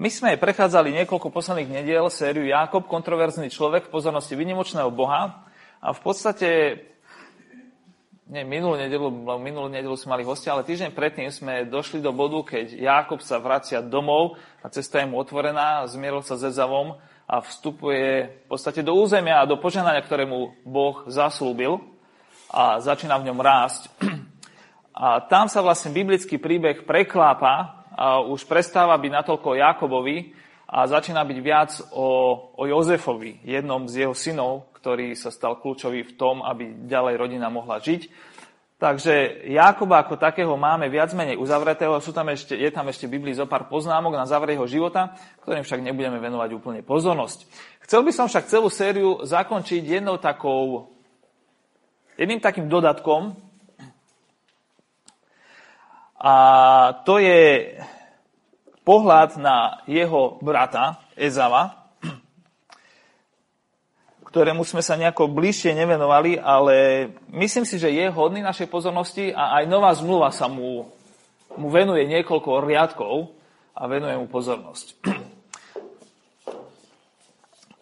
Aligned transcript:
My 0.00 0.08
sme 0.08 0.40
prechádzali 0.40 0.96
niekoľko 0.96 1.28
posledných 1.28 1.76
nediel 1.76 2.08
sériu 2.08 2.48
Jakob, 2.48 2.88
kontroverzný 2.88 3.52
človek 3.52 3.84
v 3.84 3.92
pozornosti 3.92 4.32
vynimočného 4.32 4.88
Boha 4.88 5.44
a 5.76 5.92
v 5.92 6.00
podstate 6.00 6.48
nie, 8.24 8.40
minulú 8.48 8.80
nedelu, 8.80 9.12
minulú 9.36 9.68
nedelu 9.68 9.92
sme 10.00 10.16
mali 10.16 10.24
hostia, 10.24 10.56
ale 10.56 10.64
týždeň 10.64 10.96
predtým 10.96 11.28
sme 11.28 11.68
došli 11.68 12.00
do 12.00 12.16
bodu, 12.16 12.40
keď 12.48 12.80
Jakob 12.80 13.20
sa 13.20 13.44
vracia 13.44 13.84
domov 13.84 14.40
a 14.64 14.72
cesta 14.72 15.04
je 15.04 15.10
mu 15.12 15.20
otvorená, 15.20 15.84
zmieril 15.84 16.24
sa 16.24 16.40
s 16.40 16.48
Ezavom 16.48 16.96
a 17.28 17.44
vstupuje 17.44 18.40
v 18.40 18.44
podstate 18.48 18.80
do 18.80 18.96
územia 18.96 19.44
a 19.44 19.50
do 19.52 19.60
poženania, 19.60 20.00
ktoré 20.00 20.24
mu 20.24 20.56
Boh 20.64 21.04
zaslúbil 21.12 21.76
a 22.48 22.80
začína 22.80 23.20
v 23.20 23.28
ňom 23.28 23.36
rásť. 23.44 23.92
A 25.00 25.16
tam 25.24 25.48
sa 25.48 25.64
vlastne 25.64 25.96
biblický 25.96 26.36
príbeh 26.36 26.84
preklápa 26.84 27.79
už 28.00 28.48
prestáva 28.48 28.96
byť 28.96 29.12
natoľko 29.12 29.60
Jakobovi 29.60 30.32
a 30.70 30.86
začína 30.88 31.20
byť 31.26 31.38
viac 31.42 31.70
o, 31.92 32.08
o 32.56 32.62
Jozefovi, 32.64 33.44
jednom 33.44 33.84
z 33.84 34.06
jeho 34.06 34.14
synov, 34.16 34.70
ktorý 34.80 35.12
sa 35.12 35.28
stal 35.28 35.60
kľúčový 35.60 36.06
v 36.06 36.16
tom, 36.16 36.40
aby 36.40 36.88
ďalej 36.88 37.14
rodina 37.20 37.52
mohla 37.52 37.82
žiť. 37.82 38.08
Takže 38.80 39.44
Jakoba 39.52 40.00
ako 40.00 40.16
takého 40.16 40.56
máme 40.56 40.88
viac 40.88 41.12
menej 41.12 41.36
uzavretého, 41.36 42.00
sú 42.00 42.16
tam 42.16 42.32
ešte, 42.32 42.56
je 42.56 42.70
tam 42.72 42.88
ešte 42.88 43.04
v 43.04 43.20
Biblii 43.20 43.36
zo 43.36 43.44
pár 43.44 43.68
poznámok 43.68 44.16
na 44.16 44.24
záver 44.24 44.56
jeho 44.56 44.64
života, 44.64 45.12
ktorým 45.44 45.68
však 45.68 45.84
nebudeme 45.84 46.16
venovať 46.16 46.56
úplne 46.56 46.80
pozornosť. 46.80 47.44
Chcel 47.84 48.00
by 48.00 48.12
som 48.16 48.24
však 48.24 48.48
celú 48.48 48.72
sériu 48.72 49.20
zakončiť 49.20 49.84
jednou 49.84 50.16
takou, 50.16 50.88
jedným 52.16 52.40
takým 52.40 52.72
dodatkom, 52.72 53.49
a 56.20 56.34
to 57.08 57.16
je 57.16 57.80
pohľad 58.84 59.40
na 59.40 59.80
jeho 59.88 60.36
brata 60.44 61.00
Ezava, 61.16 61.80
ktorému 64.30 64.62
sme 64.62 64.78
sa 64.84 64.94
nejako 64.94 65.26
bližšie 65.32 65.74
nevenovali, 65.74 66.38
ale 66.38 67.08
myslím 67.34 67.66
si, 67.66 67.82
že 67.82 67.90
je 67.90 68.06
hodný 68.14 68.38
našej 68.44 68.70
pozornosti 68.70 69.34
a 69.34 69.58
aj 69.58 69.64
nová 69.66 69.90
zmluva 69.90 70.30
sa 70.30 70.46
mu, 70.46 70.86
mu 71.58 71.68
venuje 71.72 72.06
niekoľko 72.06 72.62
riadkov 72.62 73.34
a 73.74 73.90
venuje 73.90 74.14
mu 74.14 74.30
pozornosť. 74.30 74.86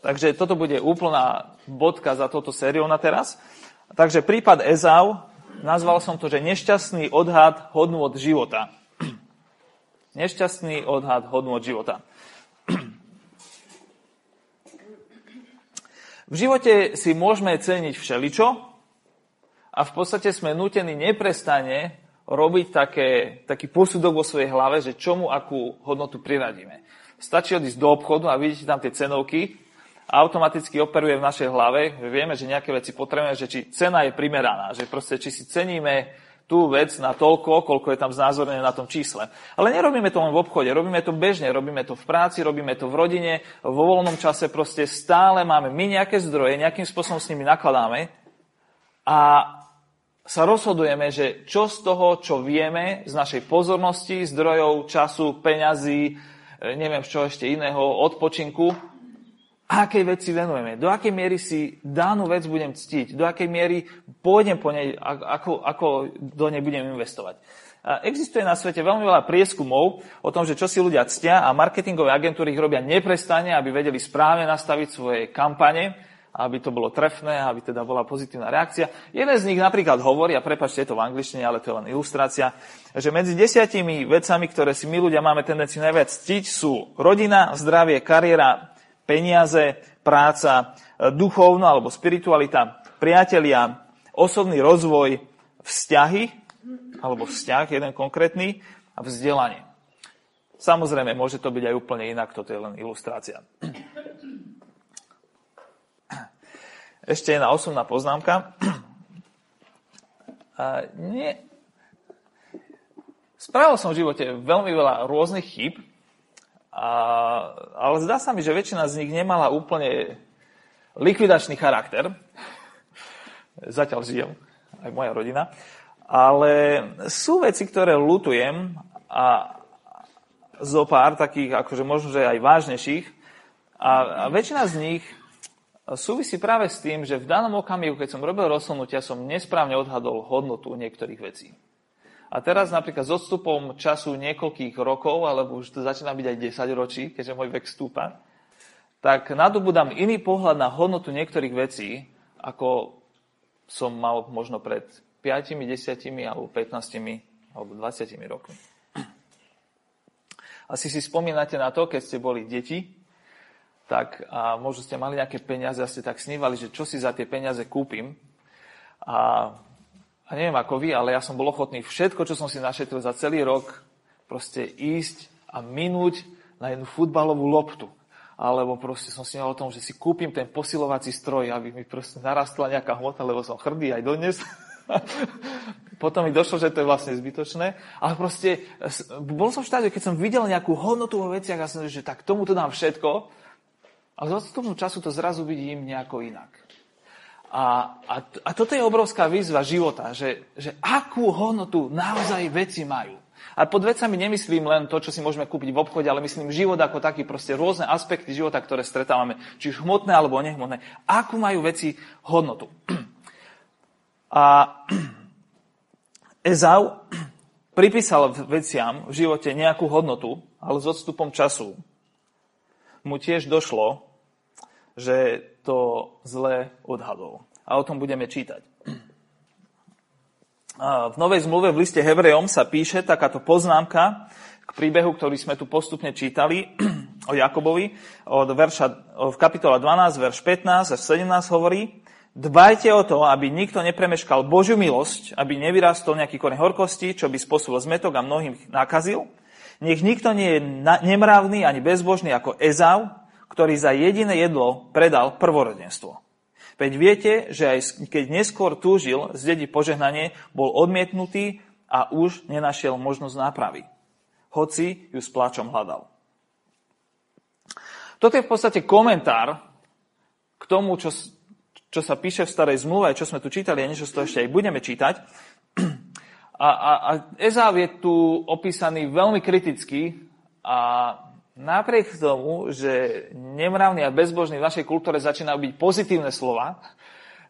Takže 0.08 0.32
toto 0.38 0.56
bude 0.56 0.80
úplná 0.80 1.52
bodka 1.68 2.16
za 2.16 2.32
touto 2.32 2.48
sériou 2.48 2.88
na 2.88 2.96
teraz. 2.96 3.36
Takže 3.92 4.24
prípad 4.24 4.64
Ezau 4.64 5.27
nazval 5.62 6.00
som 6.00 6.18
to, 6.18 6.30
že 6.30 6.44
nešťastný 6.44 7.10
odhad 7.10 7.70
hodnú 7.74 8.02
od 8.02 8.14
života. 8.18 8.74
Nešťastný 10.18 10.86
odhad 10.86 11.28
hodnú 11.30 11.56
od 11.58 11.62
života. 11.64 12.02
V 16.28 16.36
živote 16.36 16.92
si 16.92 17.16
môžeme 17.16 17.56
ceniť 17.56 17.96
všeličo 17.96 18.46
a 19.72 19.80
v 19.80 19.92
podstate 19.96 20.28
sme 20.28 20.52
nutení 20.52 20.92
neprestane 20.92 21.96
robiť 22.28 22.66
také, 22.68 23.08
taký 23.48 23.72
posudok 23.72 24.20
vo 24.20 24.24
svojej 24.26 24.52
hlave, 24.52 24.84
že 24.84 25.00
čomu 25.00 25.32
akú 25.32 25.80
hodnotu 25.88 26.20
priradíme. 26.20 26.84
Stačí 27.16 27.56
odísť 27.56 27.80
do 27.80 27.88
obchodu 27.88 28.28
a 28.28 28.36
vidíte 28.36 28.68
tam 28.68 28.76
tie 28.76 28.92
cenovky 28.92 29.56
automaticky 30.08 30.80
operuje 30.80 31.20
v 31.20 31.26
našej 31.28 31.48
hlave. 31.52 31.92
Vieme, 32.08 32.32
že 32.32 32.48
nejaké 32.48 32.72
veci 32.72 32.96
potrebujeme, 32.96 33.36
že 33.36 33.46
či 33.46 33.68
cena 33.68 34.08
je 34.08 34.16
primeraná, 34.16 34.72
že 34.72 34.88
proste 34.88 35.20
či 35.20 35.28
si 35.28 35.44
ceníme 35.44 36.08
tú 36.48 36.72
vec 36.72 36.96
na 36.96 37.12
toľko, 37.12 37.68
koľko 37.68 37.92
je 37.92 38.00
tam 38.00 38.08
znázornené 38.08 38.64
na 38.64 38.72
tom 38.72 38.88
čísle. 38.88 39.28
Ale 39.52 39.68
nerobíme 39.68 40.08
to 40.08 40.24
len 40.24 40.32
v 40.32 40.40
obchode, 40.40 40.72
robíme 40.72 41.04
to 41.04 41.12
bežne, 41.12 41.52
robíme 41.52 41.84
to 41.84 41.92
v 41.92 42.04
práci, 42.08 42.40
robíme 42.40 42.72
to 42.72 42.88
v 42.88 42.96
rodine, 42.96 43.32
vo 43.60 43.84
voľnom 43.84 44.16
čase 44.16 44.48
proste 44.48 44.88
stále 44.88 45.44
máme 45.44 45.68
my 45.68 46.00
nejaké 46.00 46.16
zdroje, 46.24 46.56
nejakým 46.56 46.88
spôsobom 46.88 47.20
s 47.20 47.28
nimi 47.28 47.44
nakladáme 47.44 48.08
a 49.04 49.18
sa 50.24 50.44
rozhodujeme, 50.44 51.12
že 51.12 51.44
čo 51.44 51.68
z 51.68 51.84
toho, 51.84 52.20
čo 52.20 52.40
vieme, 52.40 53.04
z 53.04 53.12
našej 53.12 53.48
pozornosti, 53.48 54.24
zdrojov, 54.28 54.88
času, 54.88 55.40
peňazí, 55.44 56.16
neviem 56.64 57.04
čo 57.04 57.28
ešte 57.28 57.48
iného, 57.48 57.80
odpočinku, 57.80 58.72
akej 59.68 60.02
veci 60.08 60.32
venujeme, 60.32 60.80
do 60.80 60.88
akej 60.88 61.12
miery 61.12 61.36
si 61.36 61.76
danú 61.84 62.24
vec 62.24 62.48
budem 62.48 62.72
ctiť, 62.72 63.12
do 63.12 63.28
akej 63.28 63.48
miery 63.52 63.84
pôjdem 64.24 64.56
po 64.56 64.72
nej, 64.72 64.96
ako, 64.96 65.60
ako 65.60 65.86
do 66.16 66.48
nej 66.48 66.64
budem 66.64 66.88
investovať. 66.96 67.36
Existuje 68.04 68.42
na 68.42 68.56
svete 68.56 68.82
veľmi 68.82 69.04
veľa 69.04 69.28
prieskumov 69.28 70.02
o 70.24 70.30
tom, 70.32 70.48
že 70.48 70.58
čo 70.58 70.66
si 70.66 70.80
ľudia 70.80 71.04
ctia 71.06 71.44
a 71.44 71.52
marketingové 71.54 72.10
agentúry 72.10 72.52
ich 72.52 72.60
robia 72.60 72.82
neprestane, 72.82 73.54
aby 73.54 73.70
vedeli 73.70 74.00
správne 74.00 74.48
nastaviť 74.48 74.88
svoje 74.88 75.20
kampane, 75.30 75.94
aby 76.32 76.60
to 76.60 76.72
bolo 76.74 76.92
trefné, 76.92 77.40
aby 77.40 77.64
teda 77.64 77.84
bola 77.88 78.04
pozitívna 78.04 78.52
reakcia. 78.52 78.88
Jeden 79.12 79.36
z 79.36 79.46
nich 79.48 79.60
napríklad 79.60 80.00
hovorí, 80.04 80.36
a 80.36 80.44
prepačte, 80.44 80.84
je 80.84 80.88
to 80.92 80.98
v 80.98 81.04
angličtine, 81.06 81.44
ale 81.44 81.60
to 81.60 81.72
je 81.72 81.78
len 81.80 81.86
ilustrácia, 81.88 82.52
že 82.92 83.08
medzi 83.08 83.32
desiatimi 83.32 84.04
vecami, 84.04 84.46
ktoré 84.48 84.72
si 84.76 84.84
my 84.84 84.98
ľudia 85.08 85.24
máme 85.24 85.44
tendenciu 85.44 85.80
najviac 85.80 86.12
ctiť, 86.12 86.44
sú 86.44 86.92
rodina, 86.98 87.56
zdravie, 87.56 88.04
kariéra, 88.04 88.74
peniaze, 89.08 89.80
práca, 90.04 90.76
e, 91.00 91.08
duchovno 91.08 91.64
alebo 91.64 91.88
spiritualita, 91.88 92.84
priatelia, 93.00 93.88
osobný 94.12 94.60
rozvoj, 94.60 95.16
vzťahy, 95.64 96.28
alebo 97.00 97.24
vzťah, 97.24 97.64
jeden 97.72 97.96
konkrétny, 97.96 98.60
a 98.92 99.00
vzdelanie. 99.00 99.62
Samozrejme, 100.58 101.14
môže 101.14 101.38
to 101.38 101.54
byť 101.54 101.70
aj 101.70 101.74
úplne 101.78 102.10
inak, 102.10 102.34
toto 102.34 102.50
je 102.50 102.58
len 102.58 102.74
ilustrácia. 102.82 103.46
Ešte 107.06 107.32
jedna 107.32 107.54
osobná 107.54 107.86
poznámka. 107.86 108.58
A 110.58 110.90
nie. 110.98 111.38
Spravil 113.38 113.78
som 113.78 113.94
v 113.94 114.02
živote 114.02 114.34
veľmi 114.34 114.74
veľa 114.74 115.06
rôznych 115.06 115.46
chýb, 115.46 115.78
a, 116.72 116.90
ale 117.74 117.96
zdá 118.04 118.20
sa 118.20 118.36
mi, 118.36 118.44
že 118.44 118.54
väčšina 118.54 118.84
z 118.86 119.04
nich 119.04 119.10
nemala 119.12 119.48
úplne 119.48 120.20
likvidačný 120.98 121.56
charakter. 121.56 122.12
Zatiaľ 123.58 124.00
žijem, 124.04 124.30
aj 124.84 124.90
moja 124.94 125.10
rodina. 125.14 125.42
Ale 126.08 126.84
sú 127.12 127.44
veci, 127.44 127.68
ktoré 127.68 127.92
lutujem 127.98 128.76
a 129.08 129.56
zo 130.58 130.88
pár 130.88 131.14
takých, 131.14 131.54
akože 131.64 131.84
možno, 131.86 132.10
že 132.10 132.26
aj 132.26 132.38
vážnejších. 132.40 133.06
A, 133.78 134.26
a 134.26 134.32
väčšina 134.32 134.66
z 134.66 134.74
nich 134.78 135.04
súvisí 135.96 136.36
práve 136.36 136.68
s 136.68 136.82
tým, 136.82 137.06
že 137.06 137.16
v 137.16 137.30
danom 137.30 137.62
okamihu, 137.62 137.96
keď 137.96 138.18
som 138.18 138.24
robil 138.24 138.50
rozhodnutia, 138.50 139.00
som 139.00 139.24
nesprávne 139.24 139.78
odhadol 139.78 140.26
hodnotu 140.26 140.74
niektorých 140.74 141.20
vecí. 141.22 141.54
A 142.28 142.44
teraz 142.44 142.68
napríklad 142.68 143.08
s 143.08 143.12
odstupom 143.12 143.72
času 143.80 144.12
niekoľkých 144.20 144.76
rokov, 144.76 145.24
alebo 145.24 145.64
už 145.64 145.72
to 145.72 145.80
začína 145.80 146.12
byť 146.12 146.26
aj 146.28 146.36
10 146.36 146.80
ročí, 146.80 147.02
keďže 147.16 147.32
môj 147.32 147.48
vek 147.48 147.64
stúpa, 147.64 148.20
tak 149.00 149.32
nadobudám 149.32 149.94
iný 149.96 150.20
pohľad 150.20 150.60
na 150.60 150.68
hodnotu 150.68 151.08
niektorých 151.08 151.54
vecí, 151.56 152.04
ako 152.36 153.00
som 153.64 153.96
mal 153.96 154.28
možno 154.28 154.60
pred 154.60 154.84
5, 155.24 155.56
10 155.56 156.28
alebo 156.28 156.52
15 156.52 157.56
alebo 157.56 157.72
20 157.76 158.12
rokmi. 158.28 158.56
Asi 160.68 160.92
si 160.92 161.00
spomínate 161.00 161.56
na 161.56 161.72
to, 161.72 161.88
keď 161.88 162.00
ste 162.04 162.20
boli 162.20 162.44
deti, 162.44 162.92
tak 163.88 164.20
a 164.28 164.60
možno 164.60 164.84
ste 164.84 165.00
mali 165.00 165.16
nejaké 165.16 165.40
peniaze 165.40 165.80
a 165.80 165.88
ste 165.88 166.04
tak 166.04 166.20
snívali, 166.20 166.60
že 166.60 166.68
čo 166.68 166.84
si 166.84 167.00
za 167.00 167.16
tie 167.16 167.24
peniaze 167.24 167.64
kúpim. 167.64 168.12
A 169.00 169.48
a 170.28 170.36
neviem 170.36 170.60
ako 170.60 170.76
vy, 170.76 170.92
ale 170.92 171.16
ja 171.16 171.24
som 171.24 171.40
bol 171.40 171.48
ochotný 171.48 171.80
všetko, 171.80 172.28
čo 172.28 172.36
som 172.36 172.52
si 172.52 172.60
našetril 172.60 173.00
za 173.00 173.16
celý 173.16 173.40
rok, 173.40 173.80
proste 174.28 174.60
ísť 174.60 175.32
a 175.48 175.64
minúť 175.64 176.20
na 176.60 176.76
jednu 176.76 176.84
futbalovú 176.84 177.48
loptu. 177.48 177.88
Alebo 178.38 178.78
proste 178.78 179.10
som 179.10 179.26
si 179.26 179.40
o 179.40 179.56
tom, 179.56 179.72
že 179.72 179.82
si 179.82 179.96
kúpim 179.96 180.30
ten 180.30 180.46
posilovací 180.46 181.10
stroj, 181.10 181.50
aby 181.50 181.74
mi 181.74 181.82
proste 181.82 182.22
narastla 182.22 182.70
nejaká 182.70 182.94
hmota, 182.94 183.26
lebo 183.26 183.42
som 183.42 183.58
hrdý 183.58 183.96
aj 183.98 184.02
dodnes. 184.04 184.36
Potom 186.02 186.22
mi 186.22 186.30
došlo, 186.30 186.62
že 186.62 186.70
to 186.70 186.84
je 186.84 186.86
vlastne 186.86 187.18
zbytočné. 187.18 187.74
Ale 187.98 188.14
proste, 188.14 188.62
bol 189.18 189.50
som 189.50 189.66
v 189.66 189.70
štáde, 189.72 189.88
keď 189.90 190.12
som 190.12 190.14
videl 190.14 190.46
nejakú 190.46 190.76
hodnotu 190.76 191.18
vo 191.18 191.34
veciach 191.34 191.58
a 191.58 191.66
som 191.66 191.82
že 191.88 192.06
tak 192.06 192.22
tomuto 192.22 192.54
dám 192.54 192.70
všetko. 192.70 193.26
A 194.18 194.22
z 194.22 194.32
odstupom 194.34 194.78
času 194.78 195.02
to 195.02 195.10
zrazu 195.10 195.42
vidím 195.42 195.82
nejako 195.82 196.22
inak. 196.22 196.57
A, 197.48 197.96
a, 198.04 198.16
a 198.20 198.50
toto 198.52 198.76
je 198.76 198.84
obrovská 198.84 199.24
výzva 199.24 199.64
života, 199.64 200.12
že, 200.12 200.52
že 200.52 200.76
akú 200.84 201.32
hodnotu 201.32 201.88
naozaj 201.88 202.44
veci 202.52 202.84
majú. 202.84 203.16
A 203.58 203.66
pod 203.66 203.82
vecami 203.82 204.14
nemyslím 204.14 204.70
len 204.70 204.86
to, 204.86 205.02
čo 205.02 205.10
si 205.10 205.18
môžeme 205.18 205.48
kúpiť 205.48 205.74
v 205.74 205.80
obchode, 205.82 206.06
ale 206.06 206.22
myslím 206.22 206.54
život 206.54 206.78
ako 206.78 207.02
taký, 207.02 207.26
proste 207.26 207.58
rôzne 207.58 207.90
aspekty 207.90 208.30
života, 208.30 208.62
ktoré 208.62 208.86
stretávame, 208.86 209.34
či 209.58 209.74
už 209.74 209.82
hmotné 209.82 210.14
alebo 210.14 210.38
nehmotné. 210.38 210.78
Akú 211.10 211.40
majú 211.42 211.66
veci 211.66 211.98
hodnotu. 212.22 212.70
A 214.30 214.70
Ezau 216.54 217.02
pripísal 217.78 218.30
veciam 218.46 219.10
v 219.10 219.26
živote 219.26 219.50
nejakú 219.56 219.90
hodnotu, 219.90 220.38
ale 220.62 220.78
s 220.78 220.86
odstupom 220.86 221.34
času 221.34 221.74
mu 223.02 223.16
tiež 223.18 223.50
došlo, 223.50 224.06
že 224.94 225.42
to 225.68 225.78
zle 226.24 226.72
odhadol. 226.88 227.44
A 227.68 227.76
o 227.76 227.84
tom 227.84 228.00
budeme 228.00 228.24
čítať. 228.24 228.64
V 231.12 231.16
Novej 231.20 231.44
zmluve 231.44 231.74
v 231.74 231.84
liste 231.84 232.00
Hebrejom 232.00 232.48
sa 232.48 232.64
píše 232.64 233.04
takáto 233.04 233.44
poznámka 233.44 234.32
k 234.64 234.70
príbehu, 234.72 235.12
ktorý 235.12 235.36
sme 235.36 235.60
tu 235.60 235.68
postupne 235.68 236.14
čítali 236.16 236.72
o 237.30 237.36
Jakobovi. 237.36 237.92
Od 238.24 238.48
verša, 238.48 238.86
v 239.28 239.36
kapitola 239.36 239.76
12, 239.76 240.16
verš 240.16 240.38
15 240.40 240.96
až 240.96 241.00
17 241.04 241.28
hovorí, 241.52 242.00
Dbajte 242.38 242.94
o 242.94 243.02
to, 243.02 243.26
aby 243.26 243.50
nikto 243.50 243.82
nepremeškal 243.82 244.46
Božiu 244.46 244.78
milosť, 244.78 245.34
aby 245.34 245.58
nevyrastol 245.58 246.14
nejaký 246.14 246.38
koreň 246.38 246.54
horkosti, 246.54 247.18
čo 247.18 247.26
by 247.26 247.34
spôsobil 247.34 247.82
zmetok 247.82 248.14
a 248.14 248.22
mnohým 248.22 248.54
nakazil. 248.70 249.26
Nech 249.82 250.06
nikto 250.06 250.30
nie 250.30 250.54
je 250.54 250.60
nemravný 251.02 251.66
ani 251.66 251.82
bezbožný 251.82 252.30
ako 252.30 252.54
Ezau, 252.62 253.10
ktorý 253.48 253.74
za 253.76 253.96
jediné 253.96 254.38
jedlo 254.38 254.88
predal 254.92 255.40
prvorodenstvo. 255.40 256.20
Veď 256.78 256.92
viete, 256.94 257.32
že 257.50 257.64
aj 257.66 257.78
keď 258.06 258.24
neskôr 258.30 258.78
túžil 258.78 259.34
z 259.34 259.54
dedi 259.54 259.66
požehnanie, 259.66 260.36
bol 260.54 260.70
odmietnutý 260.70 261.58
a 261.90 262.12
už 262.14 262.46
nenašiel 262.46 262.94
možnosť 262.94 263.34
nápravy. 263.34 263.82
Hoci 264.54 265.10
ju 265.10 265.18
s 265.18 265.32
pláčom 265.32 265.74
hľadal. 265.74 266.06
Toto 268.22 268.34
je 268.38 268.46
v 268.46 268.50
podstate 268.50 268.86
komentár 268.86 269.58
k 270.58 270.64
tomu, 270.70 270.94
čo 270.98 271.10
čo 271.88 272.04
sa 272.04 272.20
píše 272.20 272.44
v 272.44 272.52
starej 272.52 272.84
zmluve, 272.84 273.16
čo 273.16 273.24
sme 273.24 273.40
tu 273.40 273.48
čítali 273.48 273.80
a 273.80 273.88
niečo 273.88 274.04
z 274.04 274.12
toho 274.12 274.24
ešte 274.28 274.44
aj 274.44 274.52
budeme 274.52 274.80
čítať. 274.80 275.14
A, 276.58 276.68
a, 276.74 276.92
a 276.98 277.10
Ezáv 277.38 277.78
je 277.78 278.02
tu 278.02 278.10
opísaný 278.42 279.06
veľmi 279.14 279.38
kriticky 279.38 280.26
a 280.66 281.14
napriek 281.58 282.14
tomu, 282.14 282.70
že 282.70 283.26
nemravný 283.34 284.06
a 284.06 284.14
bezbožný 284.14 284.62
v 284.62 284.66
našej 284.70 284.86
kultúre 284.86 285.18
začínajú 285.18 285.58
byť 285.58 285.72
pozitívne 285.74 286.30
slova, 286.30 286.78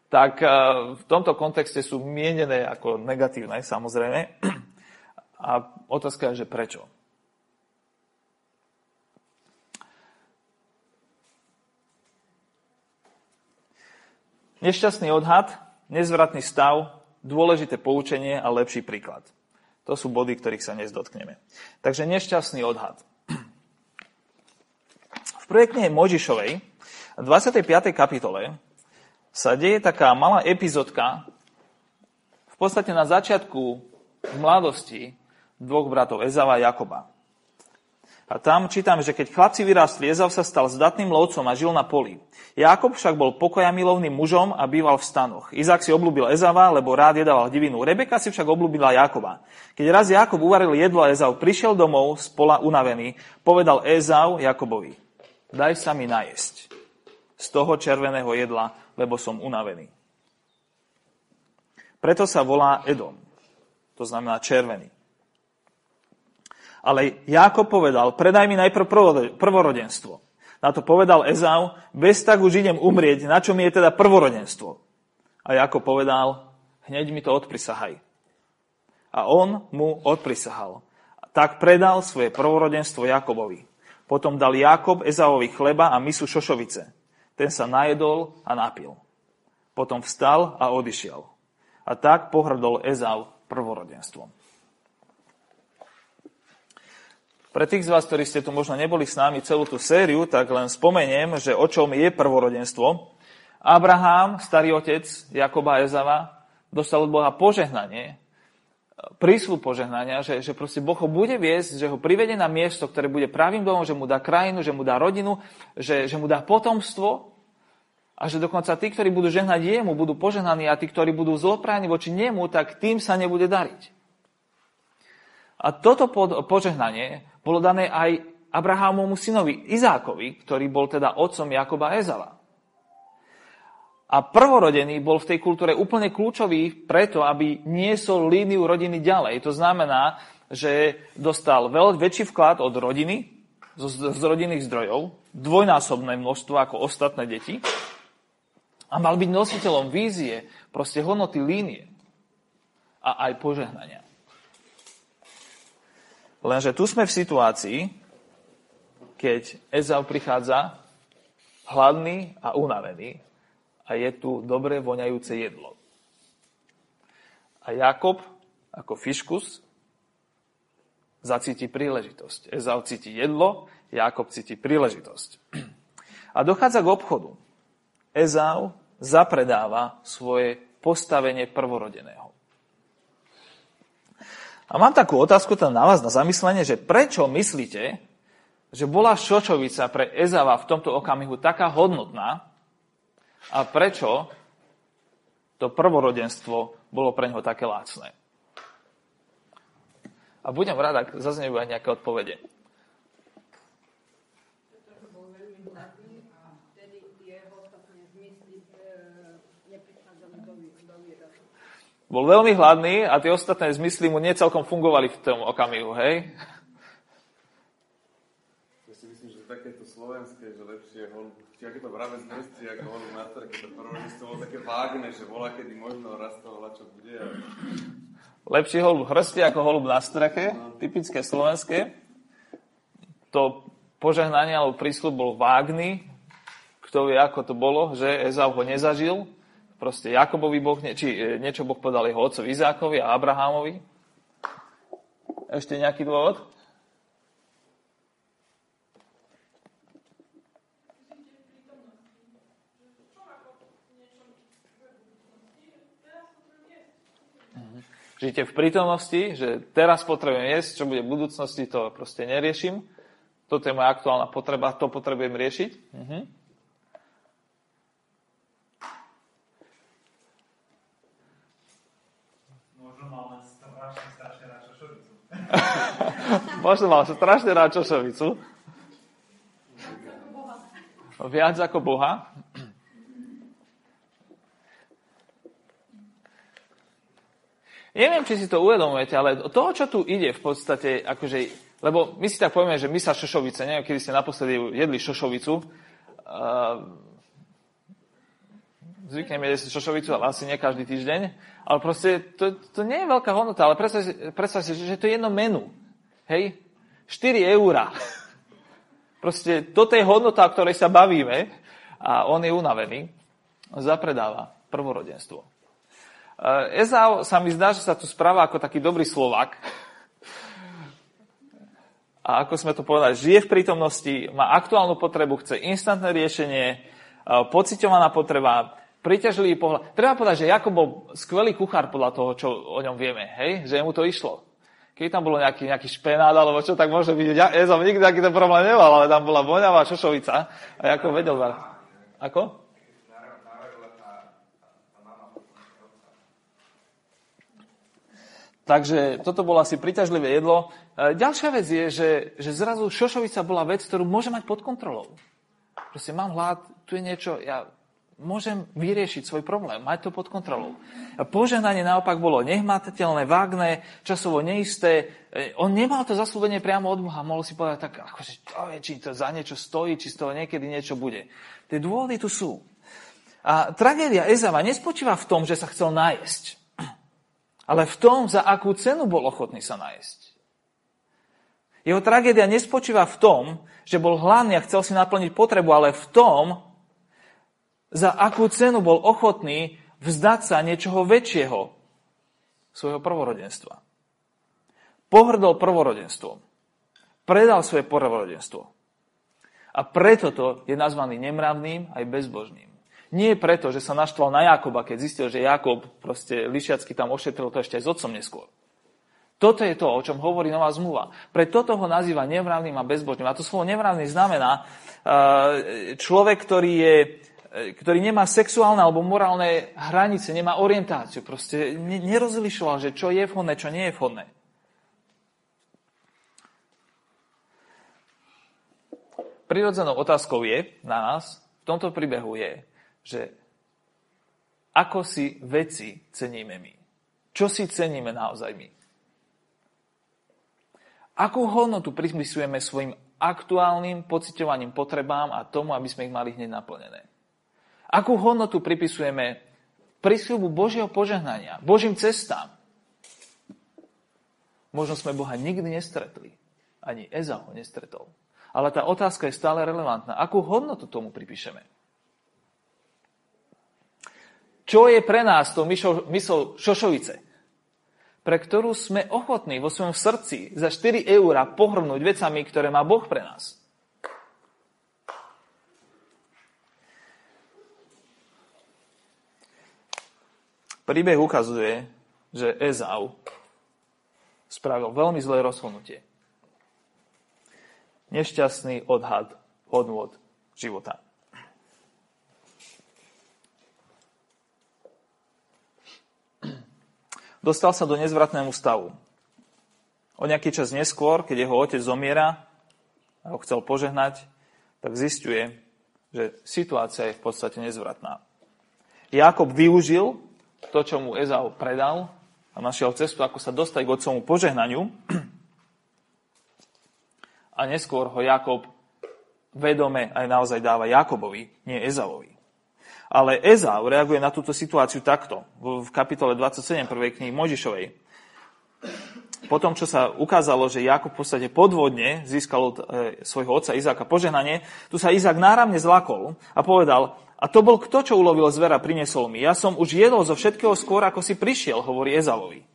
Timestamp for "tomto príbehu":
431.65-432.37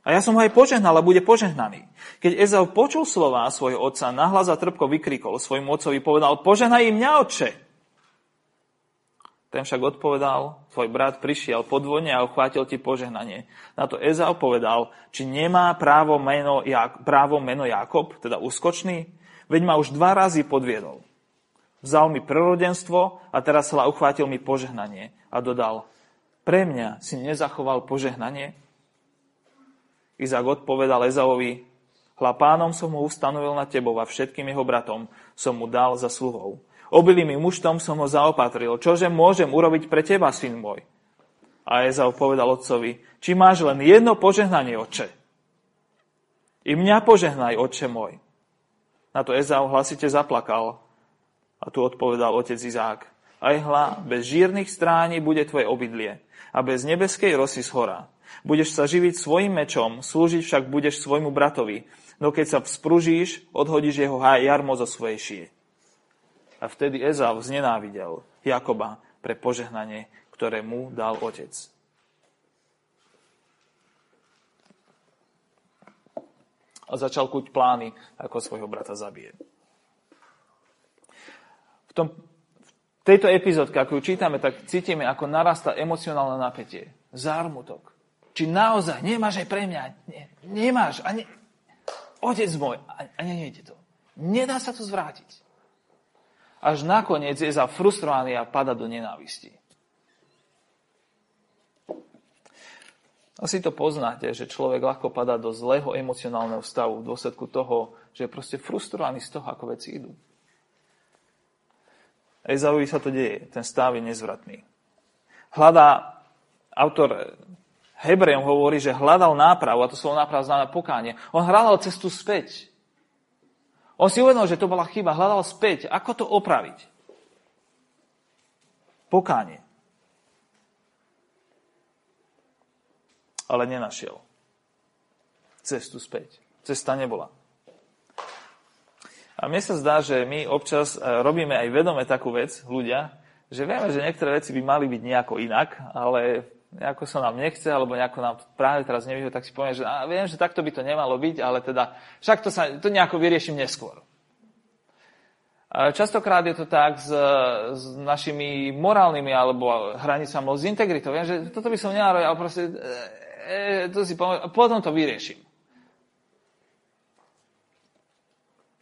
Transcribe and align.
A 0.00 0.16
ja 0.16 0.24
som 0.24 0.32
ho 0.32 0.40
aj 0.40 0.54
požehnal 0.56 0.96
a 0.96 1.04
bude 1.04 1.20
požehnaný. 1.20 1.84
Keď 2.24 2.40
Ezau 2.40 2.64
počul 2.72 3.04
slová 3.04 3.44
svojho 3.52 3.76
otca, 3.76 4.08
nahlas 4.14 4.48
a 4.48 4.56
trpko 4.56 4.88
vykrikol 4.88 5.36
svojmu 5.36 5.76
otcovi, 5.76 6.00
povedal, 6.00 6.40
požehnaj 6.40 6.88
im 6.88 6.96
mňa, 6.96 7.10
otče. 7.20 7.50
Ten 9.50 9.66
však 9.66 9.98
odpovedal, 9.98 10.62
tvoj 10.70 10.88
brat 10.94 11.18
prišiel 11.18 11.66
podvodne 11.66 12.14
a 12.14 12.22
uchvátil 12.22 12.62
ti 12.70 12.78
požehnanie. 12.78 13.50
Na 13.74 13.90
to 13.90 13.98
Ezau 13.98 14.38
povedal, 14.38 14.94
či 15.10 15.26
nemá 15.26 15.74
právo 15.74 16.22
meno, 16.22 16.62
právo 17.02 17.42
meno 17.42 17.66
Jakob, 17.66 18.14
teda 18.22 18.38
úskočný, 18.38 19.10
veď 19.50 19.62
ma 19.66 19.74
už 19.74 19.90
dva 19.90 20.14
razy 20.14 20.46
podviedol. 20.46 21.02
Vzal 21.82 22.14
mi 22.14 22.22
prorodenstvo 22.22 23.32
a 23.34 23.38
teraz 23.42 23.74
sa 23.74 23.90
uchvátil 23.90 24.30
mi 24.30 24.38
požehnanie. 24.38 25.10
A 25.34 25.42
dodal, 25.42 25.90
pre 26.46 26.62
mňa 26.62 27.02
si 27.02 27.18
nezachoval 27.18 27.90
požehnanie? 27.90 28.54
Izák 30.20 30.62
odpovedal 30.62 31.10
Ezauovi, 31.10 31.66
hla 32.20 32.32
pánom 32.36 32.70
som 32.70 32.92
ho 32.92 33.00
ustanovil 33.02 33.56
na 33.56 33.64
tebou 33.66 33.96
a 33.98 34.06
všetkým 34.06 34.46
jeho 34.52 34.62
bratom 34.62 35.08
som 35.32 35.56
mu 35.56 35.66
dal 35.66 35.96
za 35.96 36.12
sluhou. 36.12 36.60
Obilým 36.90 37.38
muštom 37.38 37.78
som 37.78 38.02
ho 38.02 38.06
zaopatril. 38.10 38.74
Čože 38.82 39.06
môžem 39.06 39.50
urobiť 39.50 39.86
pre 39.86 40.02
teba, 40.02 40.34
syn 40.34 40.58
môj? 40.58 40.82
A 41.62 41.86
Ezau 41.86 42.10
povedal 42.10 42.50
otcovi, 42.50 42.98
či 43.22 43.38
máš 43.38 43.62
len 43.62 43.78
jedno 43.78 44.18
požehnanie, 44.18 44.74
oče. 44.74 45.06
I 46.66 46.74
mňa 46.74 47.06
požehnaj, 47.06 47.54
oče 47.54 47.86
môj. 47.86 48.18
Na 49.14 49.22
to 49.22 49.30
Ezau 49.30 49.70
hlasite 49.70 50.10
zaplakal. 50.10 50.82
A 51.62 51.70
tu 51.70 51.86
odpovedal 51.86 52.34
otec 52.34 52.58
Izák. 52.58 53.06
Aj 53.40 53.56
hla, 53.56 54.02
bez 54.04 54.26
žírnych 54.26 54.68
stráni 54.68 55.22
bude 55.22 55.46
tvoje 55.46 55.64
obydlie 55.64 56.20
a 56.50 56.58
bez 56.60 56.82
nebeskej 56.82 57.38
rosy 57.38 57.62
z 57.62 57.70
hora. 57.72 58.10
Budeš 58.42 58.74
sa 58.74 58.84
živiť 58.86 59.14
svojim 59.14 59.52
mečom, 59.54 60.02
slúžiť 60.02 60.42
však 60.42 60.64
budeš 60.70 61.02
svojmu 61.02 61.30
bratovi. 61.30 61.86
No 62.20 62.34
keď 62.34 62.46
sa 62.46 62.58
vzpružíš, 62.60 63.48
odhodíš 63.54 64.02
jeho 64.02 64.20
jarmo 64.20 64.76
zo 64.76 64.84
svojej 64.84 65.18
šie. 65.18 65.44
A 66.60 66.68
vtedy 66.68 67.00
Ezau 67.00 67.40
znenávidel 67.40 68.20
Jakoba 68.44 69.00
pre 69.24 69.32
požehnanie, 69.32 70.12
ktoré 70.36 70.60
mu 70.60 70.92
dal 70.92 71.16
otec. 71.16 71.52
A 76.90 76.92
začal 77.00 77.32
kuť 77.32 77.48
plány, 77.54 77.96
ako 78.20 78.36
svojho 78.42 78.68
brata 78.68 78.92
zabije. 78.92 79.32
V, 81.88 81.92
tom, 81.96 82.12
v 82.60 82.70
tejto 83.06 83.30
epizódke, 83.30 83.80
ako 83.80 83.98
ju 83.98 84.12
čítame, 84.12 84.36
tak 84.36 84.66
cítime, 84.68 85.08
ako 85.08 85.30
narasta 85.30 85.72
emocionálne 85.78 86.36
napätie. 86.36 86.92
Zármutok. 87.14 87.94
Či 88.36 88.46
naozaj 88.50 89.00
nemáš 89.00 89.42
aj 89.42 89.48
pre 89.48 89.64
mňa? 89.64 89.82
Nie, 90.06 90.24
nemáš. 90.44 91.02
Ani, 91.06 91.24
otec 92.20 92.50
môj. 92.58 92.78
A, 92.90 93.06
a 93.06 93.20
nejde 93.22 93.64
to. 93.64 93.74
Nedá 94.18 94.58
sa 94.58 94.74
to 94.74 94.82
zvrátiť 94.82 95.49
až 96.60 96.84
nakoniec 96.84 97.40
je 97.40 97.48
za 97.48 97.64
frustrovaný 97.64 98.36
a 98.36 98.44
pada 98.44 98.76
do 98.76 98.84
nenávisti. 98.84 99.56
Asi 103.40 103.64
to 103.64 103.72
poznáte, 103.72 104.28
že 104.36 104.44
človek 104.44 104.84
ľahko 104.84 105.08
padá 105.08 105.40
do 105.40 105.48
zlého 105.48 105.96
emocionálneho 105.96 106.60
stavu 106.60 107.00
v 107.00 107.08
dôsledku 107.08 107.48
toho, 107.48 107.96
že 108.12 108.28
je 108.28 108.30
proste 108.32 108.60
frustrovaný 108.60 109.24
z 109.24 109.32
toho, 109.32 109.48
ako 109.48 109.72
veci 109.72 109.96
idú. 109.96 110.12
Ezauvi 112.44 112.84
sa 112.84 113.00
to 113.00 113.08
deje, 113.08 113.48
ten 113.48 113.64
stav 113.64 113.96
je 113.96 114.04
nezvratný. 114.04 114.60
Hľadá, 115.56 116.20
autor 116.76 117.36
Hebrejom 118.00 118.44
hovorí, 118.44 118.80
že 118.80 118.96
hľadal 118.96 119.36
nápravu, 119.36 119.84
a 119.84 119.90
to 119.92 119.96
slovo 119.96 120.20
náprava 120.20 120.44
znamená 120.44 120.68
pokánie. 120.72 121.16
On 121.32 121.44
hľadal 121.44 121.80
cestu 121.84 122.08
späť. 122.08 122.69
On 124.00 124.08
si 124.08 124.24
uvedomil, 124.24 124.48
že 124.48 124.56
to 124.56 124.64
bola 124.64 124.88
chyba, 124.88 125.12
hľadal 125.12 125.44
späť, 125.44 125.84
ako 125.84 126.10
to 126.16 126.24
opraviť. 126.24 126.88
Pokánie. 129.12 129.60
Ale 133.44 133.68
nenašiel. 133.68 134.16
Cestu 135.60 136.00
späť. 136.00 136.40
Cesta 136.64 136.96
nebola. 136.96 137.28
A 139.36 139.48
mne 139.48 139.60
sa 139.60 139.76
zdá, 139.76 140.00
že 140.00 140.24
my 140.24 140.48
občas 140.48 140.96
e, 140.96 141.00
robíme 141.00 141.56
aj 141.56 141.68
vedome 141.68 142.04
takú 142.08 142.32
vec, 142.32 142.56
ľudia, 142.68 143.12
že 143.52 143.68
vieme, 143.68 143.88
že 143.92 144.04
niektoré 144.04 144.40
veci 144.40 144.52
by 144.56 144.62
mali 144.64 144.86
byť 144.88 145.02
nejako 145.02 145.40
inak, 145.40 145.76
ale 145.92 146.44
nejako 146.70 147.02
sa 147.06 147.18
nám 147.18 147.34
nechce, 147.36 147.66
alebo 147.66 147.98
nejako 147.98 148.18
nám 148.22 148.36
práve 148.54 148.86
teraz 148.86 149.02
nevyhovuje, 149.06 149.34
tak 149.34 149.42
si 149.42 149.50
poviem, 149.50 149.74
že 149.74 149.82
a 149.82 150.06
viem, 150.06 150.26
že 150.30 150.38
takto 150.38 150.62
by 150.62 150.70
to 150.70 150.86
nemalo 150.86 151.18
byť, 151.18 151.36
ale 151.42 151.58
teda 151.66 151.98
však 152.22 152.38
to, 152.46 152.50
sa, 152.54 152.70
to 152.78 152.86
nejako 152.86 153.18
vyrieším 153.18 153.58
neskôr. 153.58 153.98
Častokrát 155.70 156.42
je 156.46 156.54
to 156.58 156.66
tak 156.66 156.98
s, 156.98 157.14
s 157.78 157.82
našimi 157.94 158.74
morálnymi 158.74 159.30
alebo 159.30 159.94
hranicami, 159.94 160.58
s 160.58 160.66
integritou. 160.66 161.14
Viem, 161.14 161.26
že 161.26 161.36
toto 161.54 161.70
by 161.70 161.78
som 161.78 161.94
nemal 161.94 162.18
ale 162.18 162.34
proste 162.34 162.66
e, 162.66 163.86
e, 163.86 163.90
to 163.94 164.02
si 164.02 164.18
poviem, 164.18 164.50
potom 164.50 164.82
to 164.82 164.90
vyriešim. 164.90 165.38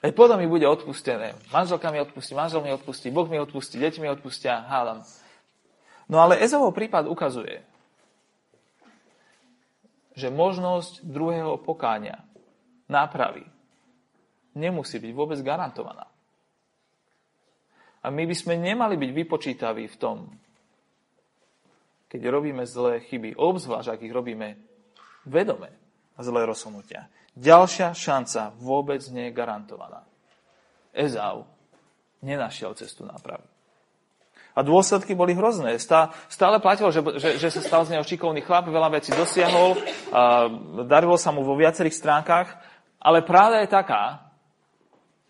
Aj 0.00 0.08
potom 0.16 0.40
mi 0.40 0.48
bude 0.48 0.64
odpustené. 0.64 1.36
Manželka 1.52 1.92
mi 1.92 2.00
odpustí, 2.00 2.32
manžel 2.32 2.64
mi 2.64 2.72
odpustí, 2.72 3.12
Boh 3.12 3.28
mi 3.28 3.36
odpustí, 3.36 3.76
deti 3.76 4.00
mi 4.00 4.08
odpustia, 4.08 4.64
hádam. 4.64 5.04
No 6.08 6.24
ale 6.24 6.40
Ezovov 6.40 6.72
prípad 6.72 7.04
ukazuje, 7.04 7.67
že 10.18 10.34
možnosť 10.34 11.06
druhého 11.06 11.62
pokáňa, 11.62 12.26
nápravy, 12.90 13.46
nemusí 14.58 14.98
byť 14.98 15.12
vôbec 15.14 15.38
garantovaná. 15.46 16.10
A 18.02 18.10
my 18.10 18.26
by 18.26 18.34
sme 18.34 18.58
nemali 18.58 18.98
byť 18.98 19.10
vypočítaví 19.14 19.86
v 19.86 19.96
tom, 20.02 20.26
keď 22.10 22.20
robíme 22.34 22.66
zlé 22.66 23.04
chyby, 23.06 23.38
obzvlášť 23.38 23.94
ak 23.94 24.00
ich 24.02 24.10
robíme 24.10 24.58
vedome 25.28 25.70
a 26.16 26.20
zlé 26.24 26.48
rozhodnutia. 26.48 27.06
Ďalšia 27.38 27.94
šanca 27.94 28.58
vôbec 28.58 29.04
nie 29.14 29.30
je 29.30 29.36
garantovaná. 29.36 30.02
Ezau 30.90 31.46
nenašiel 32.24 32.74
cestu 32.74 33.06
nápravy. 33.06 33.46
A 34.58 34.66
dôsledky 34.66 35.14
boli 35.14 35.38
hrozné. 35.38 35.78
Stále 35.78 36.58
platilo, 36.58 36.90
že, 36.90 36.98
že, 37.22 37.38
že 37.38 37.48
sa 37.54 37.60
stal 37.62 37.86
z 37.86 37.94
neho 37.94 38.02
šikovný 38.02 38.42
chlap, 38.42 38.66
veľa 38.66 38.90
vecí 38.98 39.14
dosiahol, 39.14 39.78
a 40.10 40.50
darilo 40.82 41.14
sa 41.14 41.30
mu 41.30 41.46
vo 41.46 41.54
viacerých 41.54 41.94
stránkach, 41.94 42.58
ale 42.98 43.22
práve 43.22 43.62
je 43.62 43.70
taká, 43.70 44.34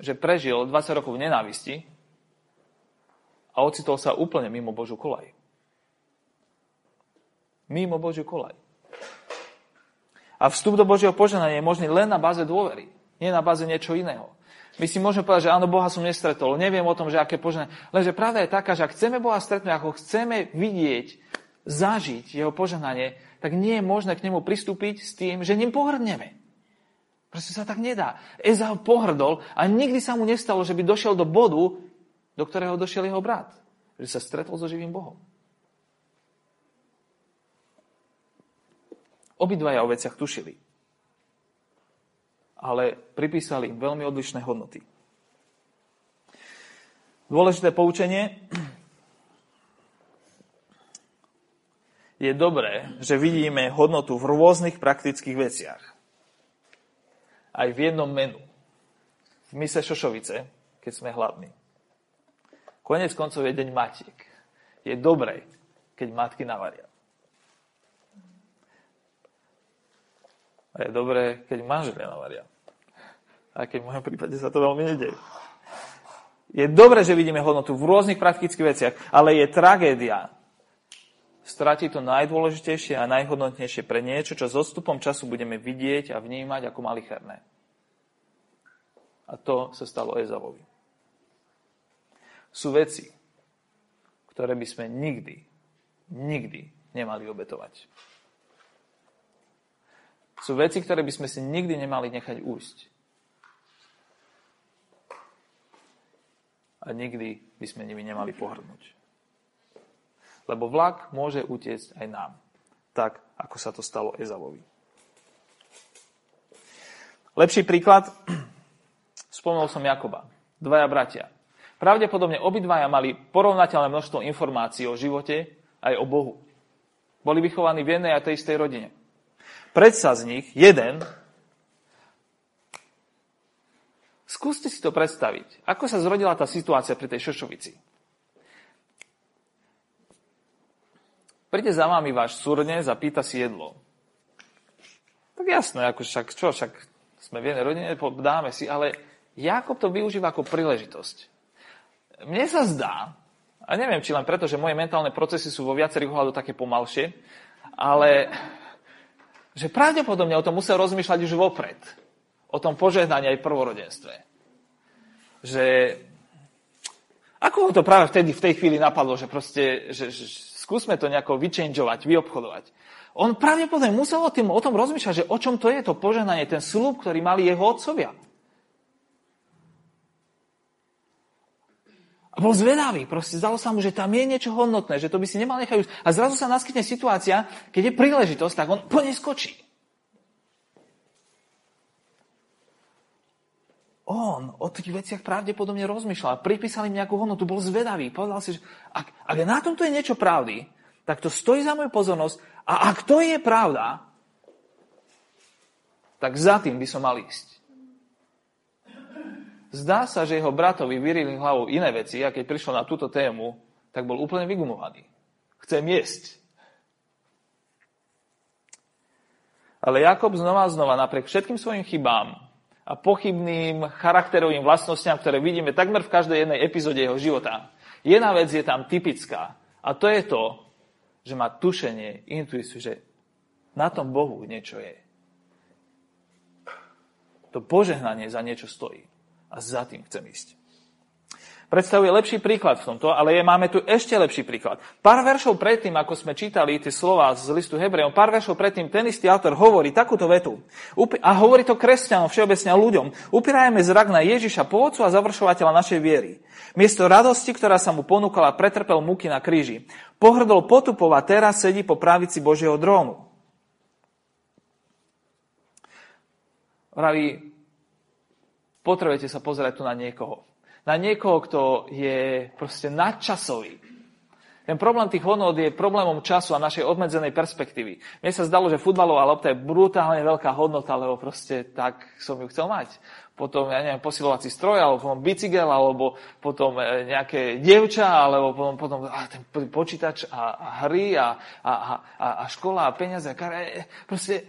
že 0.01 0.17
prežil 0.17 0.65
20 0.65 0.97
rokov 0.97 1.13
v 1.13 1.29
nenávisti 1.29 1.85
a 3.53 3.69
ocitol 3.69 4.01
sa 4.01 4.17
úplne 4.17 4.49
mimo 4.49 4.73
Božú 4.73 4.97
kolaj. 4.97 5.29
Mimo 7.69 8.01
Božiu 8.01 8.25
kolaj. 8.25 8.57
A 10.41 10.49
vstup 10.49 10.81
do 10.81 10.89
Božieho 10.89 11.13
poženania 11.13 11.61
je 11.61 11.69
možný 11.69 11.93
len 11.93 12.09
na 12.09 12.17
báze 12.17 12.41
dôvery, 12.49 12.89
nie 13.21 13.29
na 13.29 13.45
báze 13.45 13.69
niečo 13.69 13.93
iného. 13.93 14.33
My 14.79 14.87
si 14.87 15.03
môžeme 15.03 15.27
povedať, 15.27 15.51
že 15.51 15.55
áno, 15.55 15.67
Boha 15.67 15.91
som 15.91 16.07
nestretol, 16.07 16.55
neviem 16.55 16.87
o 16.87 16.95
tom, 16.95 17.11
že 17.11 17.19
aké 17.19 17.35
požehnanie. 17.35 17.75
Lenže 17.91 18.15
pravda 18.15 18.47
je 18.47 18.55
taká, 18.55 18.79
že 18.79 18.87
ak 18.87 18.95
chceme 18.95 19.19
Boha 19.19 19.43
stretnúť, 19.43 19.75
ako 19.75 19.99
chceme 19.99 20.55
vidieť, 20.55 21.19
zažiť 21.67 22.39
jeho 22.39 22.55
požehnanie, 22.55 23.19
tak 23.43 23.59
nie 23.59 23.83
je 23.83 23.85
možné 23.85 24.15
k 24.15 24.25
nemu 24.31 24.39
pristúpiť 24.47 25.03
s 25.03 25.19
tým, 25.19 25.43
že 25.43 25.59
ním 25.59 25.75
pohrdneme. 25.75 26.39
Proste 27.29 27.53
sa 27.53 27.67
tak 27.67 27.83
nedá. 27.83 28.23
Ezau 28.41 28.79
pohrdol 28.79 29.43
a 29.53 29.67
nikdy 29.67 29.99
sa 29.99 30.15
mu 30.15 30.25
nestalo, 30.25 30.63
že 30.63 30.73
by 30.73 30.87
došiel 30.87 31.19
do 31.19 31.27
bodu, 31.27 31.77
do 32.39 32.45
ktorého 32.47 32.79
došiel 32.79 33.05
jeho 33.05 33.21
brat. 33.21 33.51
Že 33.99 34.09
sa 34.09 34.21
stretol 34.23 34.57
so 34.57 34.71
živým 34.71 34.95
Bohom. 34.95 35.19
Obidvaja 39.39 39.83
o 39.83 39.91
veciach 39.91 40.15
tušili 40.15 40.68
ale 42.69 42.93
pripísali 43.17 43.73
im 43.73 43.81
veľmi 43.81 44.05
odlišné 44.05 44.45
hodnoty. 44.45 44.85
Dôležité 47.33 47.73
poučenie. 47.73 48.37
Je 52.21 52.35
dobré, 52.37 52.93
že 53.01 53.17
vidíme 53.17 53.73
hodnotu 53.73 54.21
v 54.21 54.29
rôznych 54.29 54.77
praktických 54.77 55.37
veciach. 55.39 55.83
Aj 57.57 57.69
v 57.73 57.79
jednom 57.89 58.11
menu. 58.11 58.41
V 59.49 59.53
mise 59.57 59.81
Šošovice, 59.81 60.45
keď 60.85 60.93
sme 60.93 61.15
hladní. 61.15 61.49
Konec 62.85 63.17
koncov 63.17 63.49
je 63.49 63.57
deň 63.57 63.69
matiek. 63.73 64.19
Je 64.85 64.97
dobré, 64.97 65.45
keď 65.97 66.09
matky 66.13 66.45
navaria. 66.45 66.89
A 70.79 70.87
je 70.87 70.91
dobré, 70.95 71.45
keď 71.45 71.59
manželia 71.67 72.09
navaria. 72.09 72.45
A 73.57 73.65
keď 73.65 73.85
v 73.85 73.89
mojom 73.93 74.05
prípade 74.05 74.37
sa 74.37 74.53
to 74.53 74.61
veľmi 74.61 74.85
nedieje. 74.85 75.17
Je 76.49 76.65
dobré, 76.65 77.05
že 77.05 77.13
vidíme 77.13 77.45
hodnotu 77.45 77.77
v 77.77 77.85
rôznych 77.85 78.17
praktických 78.17 78.69
veciach, 78.73 78.95
ale 79.13 79.37
je 79.37 79.47
tragédia 79.53 80.33
stratiť 81.49 81.97
to 81.97 82.01
najdôležitejšie 82.05 82.97
a 82.97 83.09
najhodnotnejšie 83.09 83.85
pre 83.89 84.05
niečo, 84.05 84.37
čo 84.37 84.49
s 84.49 84.57
odstupom 84.57 85.01
času 85.01 85.25
budeme 85.25 85.57
vidieť 85.57 86.13
a 86.13 86.21
vnímať 86.21 86.69
ako 86.69 86.81
malicherné. 86.85 87.41
A 89.29 89.37
to 89.37 89.73
sa 89.73 89.85
stalo 89.89 90.17
Ezavovi. 90.21 90.61
Sú 92.53 92.73
veci, 92.73 93.09
ktoré 94.33 94.57
by 94.57 94.67
sme 94.69 94.89
nikdy, 94.89 95.37
nikdy 96.13 96.69
nemali 96.97 97.29
obetovať. 97.29 97.89
Sú 100.41 100.57
veci, 100.57 100.81
ktoré 100.81 101.05
by 101.05 101.13
sme 101.13 101.29
si 101.29 101.45
nikdy 101.45 101.77
nemali 101.77 102.09
nechať 102.13 102.41
újsť. 102.41 102.77
A 106.89 106.97
nikdy 106.97 107.45
by 107.61 107.67
sme 107.69 107.85
nimi 107.85 108.01
nemali 108.01 108.33
pohrnúť. 108.33 108.97
Lebo 110.49 110.73
vlak 110.73 111.13
môže 111.13 111.45
utiecť 111.45 112.01
aj 112.01 112.07
nám. 112.09 112.33
Tak, 112.97 113.21
ako 113.37 113.57
sa 113.61 113.71
to 113.77 113.85
stalo 113.85 114.17
Ezavovi. 114.17 114.65
Lepší 117.37 117.69
príklad, 117.69 118.09
spomenul 119.39 119.69
som 119.69 119.85
Jakoba. 119.85 120.25
Dvaja 120.59 120.89
bratia. 120.89 121.29
Pravdepodobne 121.79 122.41
obidvaja 122.43 122.91
mali 122.91 123.15
porovnateľné 123.15 123.93
množstvo 123.93 124.25
informácií 124.27 124.89
o 124.89 124.99
živote 124.99 125.47
aj 125.79 125.95
o 125.95 126.09
Bohu. 126.09 126.43
Boli 127.23 127.39
vychovaní 127.45 127.87
v 127.87 128.01
jednej 128.01 128.17
a 128.17 128.25
tej 128.25 128.35
istej 128.41 128.57
rodine. 128.59 128.89
Predsa 129.77 130.17
z 130.19 130.27
nich 130.27 130.47
jeden 130.57 131.05
Skúste 134.39 134.71
si 134.71 134.79
to 134.79 134.95
predstaviť. 134.95 135.67
Ako 135.67 135.91
sa 135.91 135.99
zrodila 135.99 136.31
tá 136.39 136.47
situácia 136.47 136.95
pri 136.95 137.11
tej 137.11 137.27
Šošovici? 137.27 137.75
Príde 141.51 141.75
za 141.75 141.91
vami 141.91 142.15
váš 142.15 142.39
súrne, 142.39 142.79
zapýta 142.79 143.27
si 143.27 143.43
jedlo. 143.43 143.75
Tak 145.35 145.43
jasné, 145.43 145.91
ako 145.91 146.07
však, 146.07 146.27
čo, 146.39 146.55
však 146.55 146.71
sme 147.19 147.43
v 147.43 147.51
jednej 147.51 147.67
rodine, 147.67 147.99
dáme 148.23 148.55
si, 148.55 148.71
ale 148.71 148.95
Jakob 149.35 149.75
to 149.75 149.91
využíva 149.91 150.31
ako 150.31 150.47
príležitosť. 150.47 151.17
Mne 152.31 152.47
sa 152.47 152.63
zdá, 152.63 153.19
a 153.67 153.73
neviem, 153.75 154.07
či 154.07 154.15
len 154.15 154.23
preto, 154.23 154.47
že 154.47 154.55
moje 154.55 154.79
mentálne 154.79 155.11
procesy 155.11 155.51
sú 155.51 155.67
vo 155.67 155.75
viacerých 155.75 156.15
ohľadoch 156.15 156.39
také 156.39 156.55
pomalšie, 156.55 157.11
ale 157.75 158.31
že 159.59 159.67
pravdepodobne 159.67 160.39
o 160.39 160.47
tom 160.47 160.63
musel 160.63 160.79
rozmýšľať 160.79 161.27
už 161.27 161.35
vopred. 161.35 161.83
O 162.49 162.59
tom 162.59 162.77
požehnaní 162.77 163.29
aj 163.29 163.45
prvorodenstve. 163.45 164.15
Že 165.45 165.67
ako 167.39 167.71
ho 167.71 167.71
to 167.71 167.87
práve 167.87 168.11
vtedy, 168.11 168.35
v 168.35 168.45
tej 168.51 168.55
chvíli 168.59 168.77
napadlo, 168.83 169.15
že 169.15 169.31
proste, 169.31 169.95
že, 169.95 170.11
že 170.11 170.27
skúsme 170.59 170.99
to 170.99 171.07
nejako 171.07 171.39
vychangeovať, 171.39 172.01
vyobchodovať. 172.03 172.65
On 173.15 173.35
pravdepodobne 173.39 173.95
musel 173.95 174.23
o, 174.23 174.31
tým, 174.31 174.51
o 174.51 174.59
tom 174.59 174.75
rozmýšľať, 174.75 175.15
že 175.23 175.29
o 175.31 175.37
čom 175.39 175.59
to 175.59 175.71
je 175.71 175.83
to 175.87 175.95
poženanie, 175.95 176.51
ten 176.51 176.63
slúb, 176.63 176.99
ktorý 177.03 177.23
mali 177.23 177.47
jeho 177.47 177.63
otcovia. 177.63 178.11
A 182.35 182.39
bol 182.39 182.55
zvedavý, 182.55 183.03
proste 183.03 183.35
zdalo 183.43 183.59
sa 183.59 183.75
mu, 183.75 183.83
že 183.83 183.91
tam 183.91 184.15
je 184.15 184.23
niečo 184.23 184.55
hodnotné, 184.55 185.03
že 185.03 185.11
to 185.11 185.19
by 185.19 185.27
si 185.27 185.43
nemal 185.43 185.59
nechať 185.59 185.91
A 186.07 186.15
zrazu 186.15 186.39
sa 186.39 186.47
naskytne 186.47 186.87
situácia, 186.87 187.51
keď 187.75 187.91
je 187.91 187.99
príležitosť, 187.99 188.55
tak 188.55 188.71
on 188.71 188.81
po 188.87 189.03
nej 189.03 189.11
skočí. 189.11 189.59
On 194.09 194.57
o 194.57 194.67
tých 194.73 194.89
veciach 194.89 195.21
pravdepodobne 195.21 195.85
rozmýšľal, 195.85 196.41
pripísal 196.41 196.89
im 196.89 196.97
nejakú 196.97 197.21
hodnotu, 197.21 197.45
bol 197.45 197.61
zvedavý, 197.61 198.09
povedal 198.09 198.41
si, 198.41 198.57
že 198.57 198.65
ak, 198.89 199.13
ak 199.29 199.39
na 199.45 199.61
tomto 199.61 199.85
je 199.85 199.93
niečo 199.93 200.17
pravdy, 200.17 200.65
tak 201.05 201.21
to 201.21 201.29
stojí 201.29 201.61
za 201.61 201.77
moju 201.77 201.93
pozornosť 201.93 202.41
a 202.65 202.89
ak 202.89 203.05
to 203.05 203.21
je 203.21 203.37
pravda, 203.37 204.01
tak 206.17 206.41
za 206.41 206.57
tým 206.57 206.81
by 206.81 206.89
som 206.89 207.05
mal 207.05 207.21
ísť. 207.21 207.61
Zdá 209.69 210.09
sa, 210.09 210.25
že 210.25 210.41
jeho 210.41 210.49
bratovi 210.49 210.97
vyrili 210.97 211.37
hlavou 211.37 211.69
iné 211.69 211.93
veci 211.93 212.25
a 212.25 212.33
keď 212.33 212.49
prišlo 212.49 212.73
na 212.73 212.89
túto 212.89 213.13
tému, 213.13 213.61
tak 213.93 214.09
bol 214.09 214.17
úplne 214.17 214.49
vygumovaný. 214.49 215.05
Chcem 215.61 215.85
jesť. 215.85 216.41
Ale 219.85 220.01
Jakob 220.01 220.33
znova 220.33 220.65
a 220.65 220.73
znova, 220.73 220.97
napriek 220.97 221.29
všetkým 221.29 221.61
svojim 221.61 221.85
chybám, 221.85 222.48
pochybným 222.97 223.85
charakterovým 224.01 224.65
vlastnostiam, 224.65 225.21
ktoré 225.21 225.43
vidíme 225.45 225.77
takmer 225.77 226.01
v 226.01 226.13
každej 226.13 226.39
jednej 226.47 226.63
epizóde 226.65 227.03
jeho 227.05 227.21
života. 227.21 227.69
Jedna 228.01 228.33
vec 228.33 228.49
je 228.49 228.65
tam 228.65 228.89
typická 228.89 229.59
a 229.85 229.93
to 229.93 230.09
je 230.09 230.23
to, 230.25 230.45
že 231.27 231.35
má 231.37 231.53
tušenie, 231.53 232.25
intuíciu, 232.31 232.81
že 232.81 233.05
na 233.77 233.93
tom 233.93 234.15
Bohu 234.15 234.41
niečo 234.49 234.81
je. 234.81 234.97
To 237.53 237.61
požehnanie 237.61 238.29
za 238.33 238.41
niečo 238.41 238.69
stojí 238.69 239.05
a 239.53 239.61
za 239.61 239.85
tým 239.85 240.05
chcem 240.05 240.25
ísť 240.29 240.49
predstavuje 241.69 242.09
lepší 242.09 242.41
príklad 242.41 242.81
v 242.81 242.97
tomto, 242.97 243.13
ale 243.13 243.37
je, 243.37 243.43
máme 243.45 243.69
tu 243.69 243.79
ešte 243.85 244.17
lepší 244.17 244.43
príklad. 244.43 244.81
Pár 245.05 245.21
veršov 245.21 245.61
predtým, 245.61 245.93
ako 246.01 246.17
sme 246.17 246.33
čítali 246.33 246.81
tie 246.81 246.89
slova 246.89 247.37
z 247.37 247.53
listu 247.53 247.77
Hebrejom, 247.77 248.17
pár 248.17 248.33
veršov 248.33 248.57
predtým 248.57 248.89
ten 248.89 249.05
istý 249.05 249.29
autor 249.29 249.53
hovorí 249.53 249.93
takúto 249.93 250.25
vetu. 250.25 250.65
A 251.21 251.31
hovorí 251.37 251.69
to 251.69 251.77
kresťanom, 251.77 252.33
všeobecne 252.33 252.73
ľuďom. 252.73 253.07
Upírajme 253.31 253.85
zrak 253.85 254.09
na 254.09 254.25
Ježiša, 254.25 254.65
pôvodcu 254.65 255.05
a 255.05 255.13
završovateľa 255.13 255.73
našej 255.77 256.01
viery. 256.01 256.41
Miesto 256.73 257.05
radosti, 257.05 257.53
ktorá 257.53 257.77
sa 257.77 257.93
mu 257.93 258.01
ponúkala, 258.01 258.57
pretrpel 258.57 259.05
muky 259.05 259.29
na 259.29 259.39
kríži. 259.39 259.85
Pohrdol 260.17 260.65
potupov 260.65 261.13
a 261.13 261.21
teraz 261.21 261.61
sedí 261.61 261.85
po 261.85 262.01
pravici 262.01 262.41
Božieho 262.41 262.81
drónu. 262.81 263.29
Vraví, 266.97 267.55
potrebujete 268.83 269.31
sa 269.31 269.39
pozerať 269.39 269.79
tu 269.79 269.83
na 269.87 269.95
niekoho 269.95 270.49
na 270.89 270.97
niekoho, 270.97 271.45
kto 271.45 271.61
je 271.93 272.49
proste 272.57 272.89
nadčasový. 272.89 273.77
Ten 274.69 274.77
problém 274.77 275.09
tých 275.09 275.25
hodnot 275.25 275.57
je 275.57 275.73
problémom 275.73 276.21
času 276.21 276.53
a 276.53 276.61
našej 276.61 276.85
obmedzenej 276.85 277.33
perspektívy. 277.33 278.21
Mne 278.21 278.33
sa 278.37 278.45
zdalo, 278.45 278.69
že 278.69 278.77
futbalová 278.77 279.25
lopta 279.25 279.49
je 279.49 279.57
brutálne 279.57 280.21
veľká 280.21 280.53
hodnota, 280.53 280.93
lebo 280.93 281.17
proste 281.17 281.73
tak 281.73 282.05
som 282.21 282.37
ju 282.37 282.53
chcel 282.53 282.69
mať. 282.69 282.93
Potom, 283.33 283.73
ja 283.73 283.81
neviem, 283.81 283.97
posilovací 283.97 284.53
stroj, 284.53 284.77
alebo 284.77 285.01
potom 285.01 285.25
bicykel, 285.25 285.65
alebo 285.73 286.21
potom 286.37 286.77
e, 286.77 287.09
nejaké 287.09 287.65
dievča, 287.65 288.29
alebo 288.29 288.53
potom, 288.53 288.75
potom 288.77 289.01
a 289.09 289.25
ten 289.25 289.41
počítač 289.73 290.29
a, 290.29 290.61
a 290.61 290.69
hry 290.85 291.17
a, 291.17 291.33
a, 291.65 291.73
a, 292.21 292.27
a 292.43 292.45
škola 292.53 292.93
a 292.93 292.93
peniaze 292.93 293.25
a 293.25 293.39
kare. 293.39 293.73
E, 293.73 293.81
proste, 294.05 294.45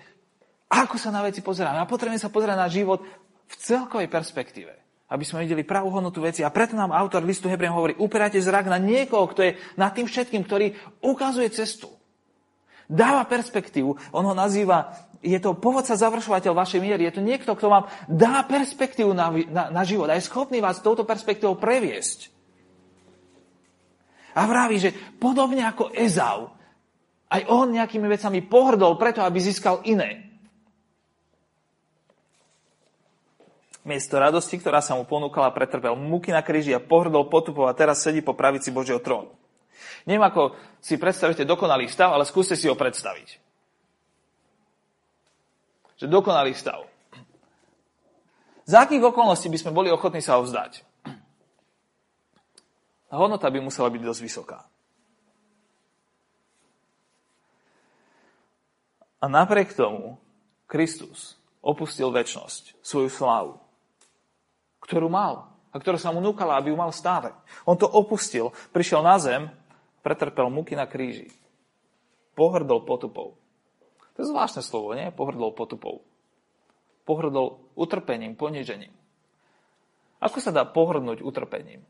ako 0.67 0.99
sa 0.99 1.15
na 1.15 1.23
veci 1.23 1.39
pozeráme? 1.39 1.79
A 1.79 1.87
potrebujeme 1.87 2.19
sa 2.19 2.27
pozerať 2.27 2.57
na 2.59 2.67
život 2.67 2.99
v 3.23 3.53
celkovej 3.55 4.11
perspektíve 4.11 4.88
aby 5.09 5.23
sme 5.25 5.41
videli 5.41 5.65
pravú 5.65 5.89
hodnotu 5.89 6.21
veci. 6.21 6.45
A 6.45 6.53
preto 6.53 6.77
nám 6.77 6.93
autor 6.93 7.25
listu 7.25 7.49
Hebrejom 7.49 7.73
hovorí, 7.73 7.93
upierajte 7.97 8.37
zrak 8.37 8.69
na 8.69 8.77
niekoho, 8.77 9.25
kto 9.25 9.41
je 9.41 9.51
nad 9.73 9.89
tým 9.89 10.05
všetkým, 10.05 10.45
ktorý 10.45 10.77
ukazuje 11.01 11.49
cestu. 11.49 11.89
Dáva 12.85 13.25
perspektívu. 13.25 14.13
On 14.13 14.25
ho 14.25 14.33
nazýva, 14.37 14.93
je 15.25 15.37
to 15.41 15.57
povodca 15.57 15.97
završovateľ 15.97 16.53
vašej 16.53 16.81
miery. 16.81 17.09
Je 17.09 17.17
to 17.17 17.25
niekto, 17.25 17.51
kto 17.57 17.67
vám 17.69 17.85
dá 18.05 18.45
perspektívu 18.45 19.11
na, 19.17 19.33
na, 19.49 19.63
na 19.73 19.83
život 19.85 20.09
a 20.09 20.17
je 20.17 20.29
schopný 20.29 20.61
vás 20.61 20.81
touto 20.81 21.05
perspektívou 21.05 21.57
previesť. 21.57 22.29
A 24.37 24.45
vraví, 24.45 24.77
že 24.77 24.93
podobne 25.17 25.65
ako 25.65 25.89
Ezau, 25.97 26.53
aj 27.29 27.41
on 27.49 27.73
nejakými 27.73 28.05
vecami 28.09 28.45
pohrdol 28.45 28.97
preto, 28.97 29.25
aby 29.25 29.37
získal 29.41 29.81
iné. 29.85 30.28
Miesto 33.87 34.19
radosti, 34.19 34.59
ktorá 34.59 34.83
sa 34.83 34.99
mu 34.99 35.07
ponúkala, 35.07 35.55
pretrpel 35.55 35.95
muky 35.95 36.35
na 36.35 36.43
kríži 36.43 36.75
a 36.75 36.83
pohrdol 36.83 37.31
potupov 37.31 37.71
a 37.71 37.77
teraz 37.77 38.03
sedí 38.03 38.19
po 38.19 38.35
pravici 38.35 38.75
Božieho 38.75 38.99
trónu. 38.99 39.31
Neviem, 40.03 40.27
ako 40.27 40.51
si 40.83 40.99
predstavíte 40.99 41.47
dokonalý 41.47 41.87
stav, 41.87 42.11
ale 42.11 42.27
skúste 42.27 42.59
si 42.59 42.67
ho 42.67 42.75
predstaviť. 42.75 43.39
Že 45.95 46.05
dokonalý 46.11 46.51
stav. 46.51 46.83
Za 48.67 48.83
akých 48.85 49.15
okolností 49.15 49.47
by 49.47 49.57
sme 49.57 49.71
boli 49.75 49.89
ochotní 49.89 50.19
sa 50.19 50.37
ho 50.37 50.43
vzdať? 50.43 50.83
A 53.09 53.13
hodnota 53.17 53.49
by 53.49 53.63
musela 53.63 53.89
byť 53.89 54.01
dosť 54.03 54.21
vysoká. 54.21 54.59
A 59.19 59.25
napriek 59.27 59.73
tomu 59.73 60.21
Kristus 60.69 61.35
opustil 61.59 62.07
väčnosť, 62.13 62.77
svoju 62.79 63.09
slávu 63.09 63.59
ktorú 64.89 65.05
mal 65.05 65.53
a 65.69 65.77
ktorá 65.77 66.01
sa 66.01 66.09
mu 66.09 66.17
núkala, 66.17 66.57
aby 66.57 66.73
ju 66.73 66.77
mal 66.81 66.89
stále. 66.89 67.29
On 67.69 67.77
to 67.77 67.85
opustil, 67.85 68.49
prišiel 68.73 69.05
na 69.05 69.21
zem, 69.21 69.45
pretrpel 70.01 70.49
muky 70.49 70.73
na 70.73 70.89
kríži. 70.89 71.29
Pohrdol 72.33 72.81
potupou. 72.81 73.37
To 74.17 74.25
je 74.25 74.31
zvláštne 74.33 74.65
slovo, 74.65 74.97
nie? 74.97 75.13
Pohrdol 75.13 75.53
potupou. 75.53 76.01
pohrdol 77.05 77.57
utrpením, 77.73 78.37
ponižením. 78.37 78.93
Ako 80.21 80.37
sa 80.37 80.53
dá 80.53 80.61
pohrdnúť 80.61 81.25
utrpením? 81.25 81.81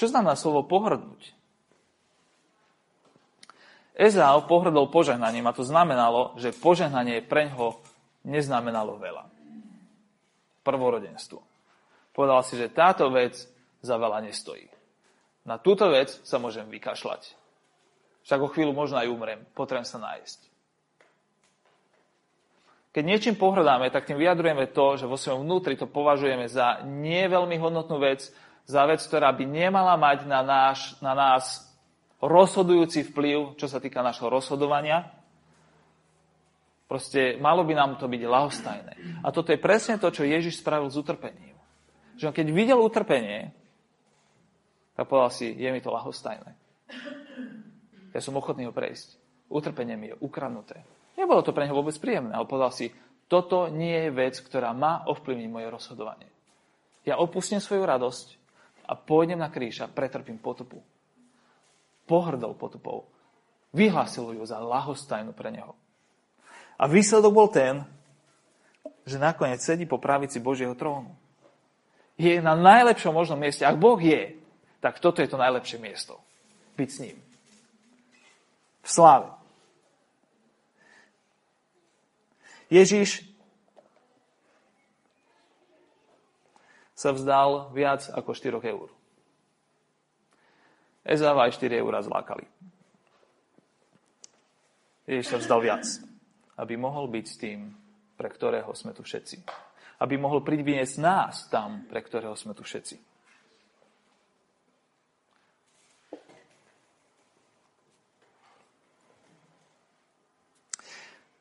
Čo 0.00 0.08
znamená 0.08 0.40
slovo 0.40 0.64
pohrdnúť? 0.64 1.36
Ezau 3.92 4.48
pohrdol 4.48 4.88
požehnaním 4.88 5.44
a 5.44 5.52
to 5.52 5.60
znamenalo, 5.60 6.32
že 6.40 6.56
požehnanie 6.56 7.20
preňho 7.20 7.76
neznamenalo 8.24 8.96
veľa. 8.96 9.39
Prvorodenstvo. 10.60 11.40
Povedal 12.12 12.40
si, 12.44 12.58
že 12.58 12.72
táto 12.72 13.08
vec 13.08 13.38
za 13.80 13.96
veľa 13.96 14.20
nestojí. 14.24 14.68
Na 15.48 15.56
túto 15.56 15.88
vec 15.88 16.12
sa 16.22 16.36
môžem 16.36 16.68
vykašľať. 16.68 17.32
Však 18.28 18.40
o 18.44 18.52
chvíľu 18.52 18.76
možno 18.76 19.00
aj 19.00 19.08
umrem. 19.08 19.40
Potrebujem 19.56 19.88
sa 19.88 19.96
nájsť. 19.96 20.50
Keď 22.90 23.04
niečím 23.06 23.38
pohrdáme, 23.38 23.86
tak 23.94 24.10
tým 24.10 24.18
vyjadrujeme 24.18 24.66
to, 24.74 24.98
že 24.98 25.06
vo 25.06 25.14
svojom 25.14 25.46
vnútri 25.46 25.78
to 25.78 25.86
považujeme 25.86 26.50
za 26.50 26.82
nie 26.82 27.22
veľmi 27.30 27.54
hodnotnú 27.56 28.02
vec, 28.02 28.26
za 28.66 28.82
vec, 28.84 28.98
ktorá 28.98 29.30
by 29.30 29.46
nemala 29.46 29.94
mať 29.94 30.26
na, 30.26 30.42
náš, 30.42 30.98
na 30.98 31.14
nás 31.14 31.70
rozhodujúci 32.18 33.06
vplyv, 33.14 33.54
čo 33.56 33.70
sa 33.70 33.78
týka 33.78 34.02
našho 34.02 34.26
rozhodovania. 34.26 35.06
Proste 36.90 37.38
malo 37.38 37.62
by 37.62 37.78
nám 37.78 38.02
to 38.02 38.10
byť 38.10 38.22
lahostajné. 38.26 39.22
A 39.22 39.30
toto 39.30 39.54
je 39.54 39.62
presne 39.62 39.94
to, 40.02 40.10
čo 40.10 40.26
Ježiš 40.26 40.58
spravil 40.58 40.90
s 40.90 40.98
utrpením. 40.98 41.54
Že 42.18 42.26
on 42.30 42.34
keď 42.34 42.46
videl 42.50 42.82
utrpenie, 42.82 43.54
tak 44.98 45.06
povedal 45.06 45.30
si, 45.30 45.54
je 45.54 45.70
mi 45.70 45.78
to 45.78 45.94
lahostajné. 45.94 46.50
Ja 48.10 48.18
som 48.18 48.34
ochotný 48.34 48.66
ho 48.66 48.74
prejsť. 48.74 49.14
Utrpenie 49.46 49.94
mi 49.94 50.10
je 50.10 50.18
ukradnuté. 50.18 50.82
Nebolo 51.14 51.46
to 51.46 51.54
pre 51.54 51.70
neho 51.70 51.78
vôbec 51.78 51.94
príjemné, 52.02 52.34
ale 52.34 52.50
povedal 52.50 52.74
si, 52.74 52.90
toto 53.30 53.70
nie 53.70 54.10
je 54.10 54.10
vec, 54.10 54.34
ktorá 54.42 54.74
má 54.74 55.06
ovplyvniť 55.06 55.46
moje 55.46 55.70
rozhodovanie. 55.70 56.26
Ja 57.06 57.22
opustím 57.22 57.62
svoju 57.62 57.86
radosť 57.86 58.26
a 58.90 58.98
pôjdem 58.98 59.38
na 59.38 59.46
kríž 59.46 59.86
a 59.86 59.86
pretrpím 59.86 60.42
potupu 60.42 60.82
pohrdol 62.10 62.58
potupou. 62.58 63.06
Vyhlásil 63.70 64.34
ju 64.34 64.42
za 64.42 64.58
lahostajnú 64.58 65.30
pre 65.30 65.54
neho. 65.54 65.78
A 66.80 66.88
výsledok 66.88 67.32
bol 67.36 67.48
ten, 67.52 67.84
že 69.04 69.20
nakoniec 69.20 69.60
sedí 69.60 69.84
po 69.84 70.00
pravici 70.00 70.40
Božieho 70.40 70.72
trónu. 70.72 71.12
Je 72.16 72.40
na 72.40 72.56
najlepšom 72.56 73.12
možnom 73.12 73.36
mieste. 73.36 73.68
Ak 73.68 73.76
Boh 73.76 74.00
je, 74.00 74.40
tak 74.80 74.96
toto 74.96 75.20
je 75.20 75.28
to 75.28 75.36
najlepšie 75.36 75.76
miesto. 75.76 76.16
Byť 76.80 76.88
s 76.88 77.00
ním. 77.04 77.16
V 78.80 78.88
sláve. 78.88 79.28
Ježíš 82.72 83.28
sa 86.96 87.12
vzdal 87.12 87.72
viac 87.76 88.08
ako 88.08 88.32
4 88.32 88.56
eur. 88.72 88.88
Ezava 91.04 91.44
aj 91.44 91.60
4 91.60 91.80
eurá 91.80 92.00
zlákali. 92.00 92.44
Ježiš 95.08 95.26
sa 95.28 95.40
vzdal 95.40 95.60
viac, 95.64 95.84
aby 96.60 96.76
mohol 96.76 97.08
byť 97.08 97.24
s 97.24 97.36
tým, 97.40 97.72
pre 98.20 98.28
ktorého 98.28 98.68
sme 98.76 98.92
tu 98.92 99.00
všetci. 99.00 99.40
Aby 100.04 100.20
mohol 100.20 100.44
priviesť 100.44 101.00
nás 101.00 101.48
tam, 101.48 101.88
pre 101.88 102.04
ktorého 102.04 102.36
sme 102.36 102.52
tu 102.52 102.60
všetci. 102.60 103.00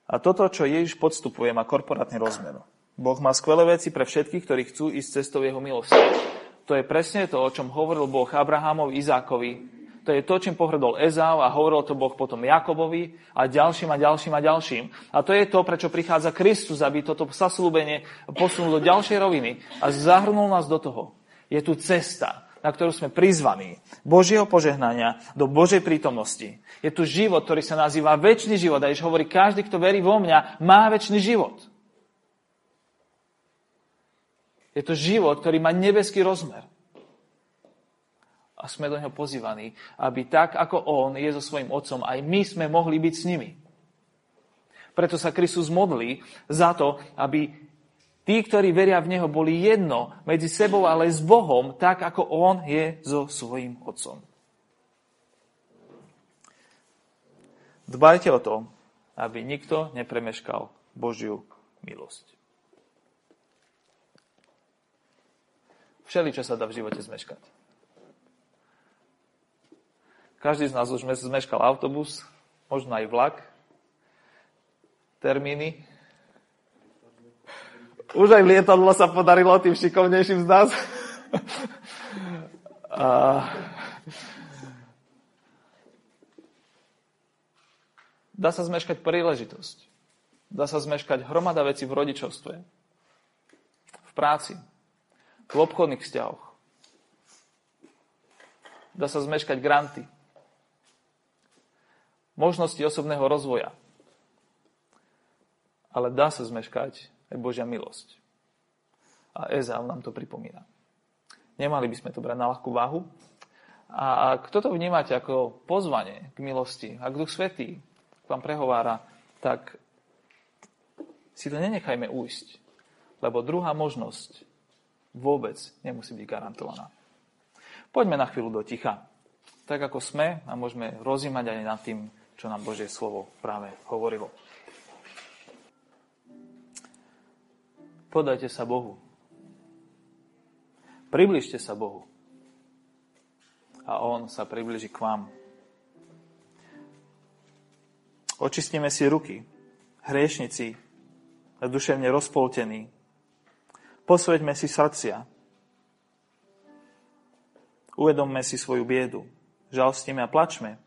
A 0.10 0.17
toto, 0.17 0.49
čo 0.49 0.65
Ježiš 0.65 0.97
podstupuje, 0.97 1.53
má 1.53 1.62
korporátny 1.67 2.17
rozmer. 2.17 2.58
Boh 2.97 3.19
má 3.21 3.29
skvelé 3.32 3.77
veci 3.77 3.93
pre 3.93 4.10
všetkých, 4.10 4.43
ktorí 4.43 4.63
chcú 4.73 4.89
ísť 4.89 5.21
cestou 5.21 5.45
jeho 5.45 5.62
milosti. 5.62 6.01
To 6.65 6.73
je 6.73 6.82
presne 6.82 7.29
to, 7.29 7.38
o 7.38 7.53
čom 7.53 7.69
hovoril 7.69 8.10
Boh 8.10 8.27
Abrahamovi, 8.27 8.97
Izákovi. 8.97 9.79
To 10.10 10.17
je 10.17 10.26
to, 10.26 10.41
čím 10.41 10.58
pohrdol 10.58 10.98
Ezau 10.98 11.38
a 11.38 11.54
hovoril 11.54 11.86
to 11.86 11.93
Boh 11.93 12.10
potom 12.17 12.41
Jakobovi 12.41 13.13
a 13.38 13.45
ďalším 13.45 13.93
a 13.93 14.02
ďalším 14.02 14.34
a 14.34 14.41
ďalším. 14.41 14.84
A 15.13 15.22
to 15.22 15.38
je 15.38 15.45
to, 15.45 15.62
prečo 15.62 15.93
prichádza 15.93 16.34
Kristus, 16.34 16.82
aby 16.82 17.06
toto 17.06 17.30
zaslúbenie 17.30 18.10
posunul 18.34 18.82
do 18.82 18.89
ďalšej 18.89 19.22
roviny 19.22 19.62
a 19.78 19.93
zahrnul 19.93 20.50
nás 20.50 20.65
do 20.65 20.82
toho. 20.82 21.13
Je 21.45 21.62
tu 21.62 21.78
cesta, 21.78 22.50
na 22.65 22.74
ktorú 22.74 22.89
sme 22.89 23.13
prizvaní. 23.13 23.78
Božieho 24.02 24.50
požehnania 24.50 25.22
do 25.38 25.45
Božej 25.45 25.86
prítomnosti. 25.86 26.58
Je 26.82 26.89
tu 26.89 27.06
život, 27.06 27.45
ktorý 27.45 27.62
sa 27.62 27.78
nazýva 27.78 28.17
väčší 28.17 28.58
život. 28.58 28.82
A 28.82 28.89
hovorí, 28.89 29.30
každý, 29.30 29.62
kto 29.62 29.78
verí 29.78 30.02
vo 30.02 30.17
mňa, 30.17 30.58
má 30.58 30.89
väčší 30.89 31.22
život. 31.22 31.62
Je 34.74 34.82
to 34.82 34.98
život, 34.98 35.38
ktorý 35.38 35.62
má 35.62 35.69
nebeský 35.69 36.26
rozmer. 36.26 36.65
A 38.60 38.67
sme 38.67 38.91
do 38.91 39.00
neho 39.00 39.10
pozývaní, 39.10 39.72
aby 39.95 40.28
tak, 40.28 40.60
ako 40.60 40.84
on 40.84 41.12
je 41.15 41.32
so 41.32 41.39
svojím 41.39 41.72
otcom, 41.72 42.04
aj 42.04 42.19
my 42.19 42.41
sme 42.43 42.65
mohli 42.67 43.00
byť 43.00 43.13
s 43.15 43.24
nimi. 43.24 43.56
Preto 44.91 45.15
sa 45.15 45.32
Kristus 45.32 45.72
modlí 45.72 46.19
za 46.52 46.76
to, 46.76 47.00
aby 47.15 47.56
tí, 48.28 48.36
ktorí 48.43 48.76
veria 48.76 49.00
v 49.00 49.15
Neho, 49.15 49.32
boli 49.32 49.63
jedno 49.63 50.12
medzi 50.28 50.52
sebou, 50.52 50.84
ale 50.84 51.08
s 51.08 51.24
Bohom, 51.24 51.80
tak 51.80 52.04
ako 52.04 52.19
On 52.28 52.67
je 52.67 53.00
so 53.08 53.32
svojím 53.32 53.80
Otcom. 53.88 54.19
Dbajte 57.88 58.30
o 58.30 58.43
to, 58.43 58.56
aby 59.15 59.39
nikto 59.41 59.89
nepremeškal 59.95 60.67
Božiu 61.00 61.48
milosť. 61.88 62.38
Všeli, 66.06 66.36
čo 66.36 66.43
sa 66.43 66.60
dá 66.60 66.67
v 66.67 66.76
živote 66.76 67.00
zmeškať. 67.00 67.59
Každý 70.39 70.71
z 70.71 70.75
nás 70.75 70.88
už 70.88 71.04
zmeškal 71.04 71.60
autobus, 71.60 72.23
možno 72.71 72.95
aj 72.95 73.12
vlak, 73.12 73.36
termíny. 75.19 75.84
Už 78.15 78.32
aj 78.32 78.43
lietadlo 78.47 78.89
sa 78.95 79.12
podarilo 79.12 79.52
tým 79.60 79.75
šikovnejším 79.75 80.43
z 80.43 80.47
nás. 80.47 80.69
A... 82.89 83.08
Dá 88.39 88.56
sa 88.56 88.63
zmeškať 88.63 89.04
príležitosť. 89.04 89.78
Dá 90.47 90.65
sa 90.65 90.80
zmeškať 90.80 91.28
hromada 91.28 91.62
veci 91.67 91.84
v 91.84 91.93
rodičovstve, 91.93 92.54
v 93.91 94.12
práci, 94.15 94.56
v 95.52 95.58
obchodných 95.60 95.99
vzťahoch. 95.99 96.43
Dá 98.95 99.12
sa 99.12 99.19
zmeškať 99.19 99.60
granty. 99.60 100.08
Možnosti 102.39 102.80
osobného 102.80 103.28
rozvoja. 103.28 103.75
Ale 105.91 106.08
dá 106.08 106.32
sa 106.32 106.47
zmeškať 106.47 107.12
aj 107.36 107.38
Božia 107.38 107.67
milosť. 107.67 108.15
A 109.36 109.52
Ezau 109.52 109.84
nám 109.84 109.99
to 109.99 110.15
pripomína. 110.15 110.63
Nemali 111.60 111.91
by 111.91 111.95
sme 111.99 112.15
to 112.15 112.23
brať 112.23 112.39
na 112.39 112.47
ľahkú 112.56 112.71
váhu. 112.71 113.04
A 113.91 114.39
ak 114.39 114.47
toto 114.47 114.71
vnímate 114.71 115.12
ako 115.12 115.65
pozvanie 115.67 116.32
k 116.32 116.39
milosti, 116.39 116.95
ak 116.95 117.19
Duch 117.19 117.28
Svetý 117.28 117.75
vám 118.32 118.39
prehovára, 118.39 119.04
tak 119.43 119.75
si 121.36 121.52
to 121.52 121.60
nenechajme 121.60 122.08
ujsť. 122.08 122.47
Lebo 123.19 123.43
druhá 123.43 123.75
možnosť 123.75 124.47
vôbec 125.12 125.60
nemusí 125.84 126.15
byť 126.15 126.23
garantovaná. 126.23 126.88
Poďme 127.91 128.15
na 128.15 128.30
chvíľu 128.30 128.62
do 128.62 128.63
ticha. 128.63 129.04
Tak 129.67 129.91
ako 129.91 129.99
sme 129.99 130.39
a 130.45 130.54
môžeme 130.56 130.95
rozímať 131.04 131.45
aj 131.52 131.60
nad 131.65 131.80
tým, 131.82 132.08
čo 132.39 132.47
nám 132.47 132.63
Božie 132.63 132.88
slovo 132.88 133.28
práve 133.43 133.67
hovorilo. 133.91 134.32
Podajte 138.08 138.47
sa 138.47 138.63
Bohu. 138.63 138.95
Približte 141.12 141.60
sa 141.60 141.75
Bohu. 141.75 142.08
A 143.84 143.99
On 143.99 144.32
sa 144.32 144.47
približí 144.47 144.88
k 144.88 145.04
vám. 145.04 145.28
Očistíme 148.39 148.88
si 148.88 149.04
ruky, 149.04 149.43
hriešnici, 150.08 150.80
duševne 151.60 152.08
rozpoltení, 152.08 152.88
Posveďme 154.10 154.58
si 154.58 154.65
srdcia. 154.65 155.21
Uvedomme 157.93 158.41
si 158.41 158.58
svoju 158.58 158.82
biedu. 158.82 159.30
Žalstíme 159.69 160.25
a 160.25 160.32
plačme. 160.32 160.82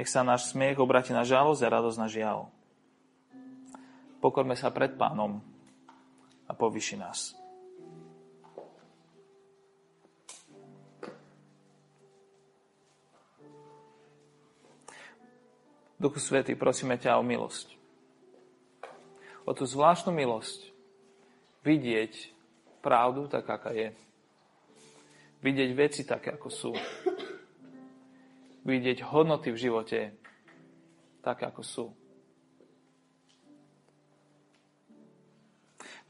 Nech 0.00 0.08
sa 0.08 0.24
náš 0.24 0.56
smiech 0.56 0.80
obráti 0.80 1.12
na 1.12 1.28
žalosť 1.28 1.60
a 1.60 1.74
radosť 1.76 1.98
na 2.00 2.08
žiaľ. 2.08 2.48
Pokorme 4.24 4.56
sa 4.56 4.72
pred 4.72 4.96
pánom 4.96 5.44
a 6.48 6.56
povyši 6.56 6.96
nás. 6.96 7.36
Duchu 16.00 16.16
Svety, 16.16 16.56
prosíme 16.56 16.96
ťa 16.96 17.20
o 17.20 17.22
milosť. 17.22 17.76
o 19.44 19.52
tú 19.52 19.68
zvláštnu 19.68 20.16
milosť 20.16 20.72
vidieť 21.60 22.32
pravdu 22.80 23.28
tak, 23.28 23.44
aká 23.44 23.76
je. 23.76 23.92
Vidieť 25.44 25.70
veci 25.76 26.08
také, 26.08 26.32
ako 26.32 26.48
sú. 26.48 26.72
Vidieť 28.60 29.04
hodnoty 29.04 29.52
v 29.52 29.62
živote 29.62 29.98
také, 31.24 31.48
ako 31.48 31.62
sú. 31.64 31.86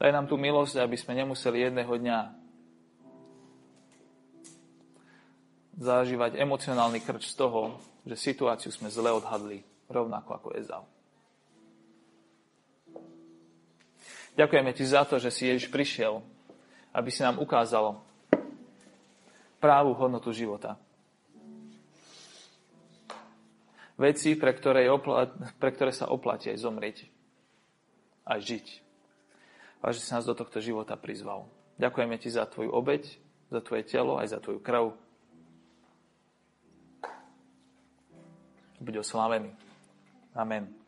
Daj 0.01 0.11
nám 0.11 0.25
tú 0.25 0.35
milosť, 0.35 0.81
aby 0.81 0.97
sme 0.97 1.13
nemuseli 1.13 1.69
jedného 1.69 1.93
dňa 1.93 2.19
zažívať 5.77 6.41
emocionálny 6.41 6.99
krč 7.05 7.31
z 7.31 7.37
toho, 7.37 7.77
že 8.05 8.17
situáciu 8.17 8.73
sme 8.73 8.89
zle 8.89 9.13
odhadli, 9.13 9.61
rovnako 9.89 10.29
ako 10.41 10.47
Ezau. 10.57 10.83
Ďakujeme 14.33 14.71
ti 14.73 14.83
za 14.87 15.05
to, 15.05 15.21
že 15.21 15.29
si 15.29 15.45
Ježiš 15.45 15.69
prišiel, 15.69 16.23
aby 16.97 17.09
si 17.13 17.21
nám 17.21 17.37
ukázal 17.37 18.01
právu 19.61 19.93
hodnotu 19.93 20.33
života. 20.33 20.81
Veci, 23.99 24.35
pre 24.39 24.51
ktoré, 24.55 24.87
opla- 24.87 25.31
pre 25.59 25.71
ktoré 25.71 25.91
sa 25.91 26.09
oplatí 26.09 26.51
aj 26.51 26.63
zomrieť. 26.63 26.97
Aj 28.27 28.39
žiť. 28.39 28.67
A 29.81 29.91
že 29.91 29.99
si 29.99 30.13
nás 30.13 30.25
do 30.25 30.37
tohto 30.37 30.61
života 30.61 30.93
prizval. 30.95 31.49
Ďakujeme 31.81 32.15
ti 32.21 32.29
za 32.29 32.45
tvoju 32.45 32.69
obeď, 32.69 33.07
za 33.49 33.59
tvoje 33.65 33.83
telo, 33.89 34.21
aj 34.21 34.37
za 34.37 34.39
tvoju 34.39 34.61
krv. 34.61 34.93
Buď 38.81 39.05
oslavený. 39.05 39.53
Amen. 40.33 40.80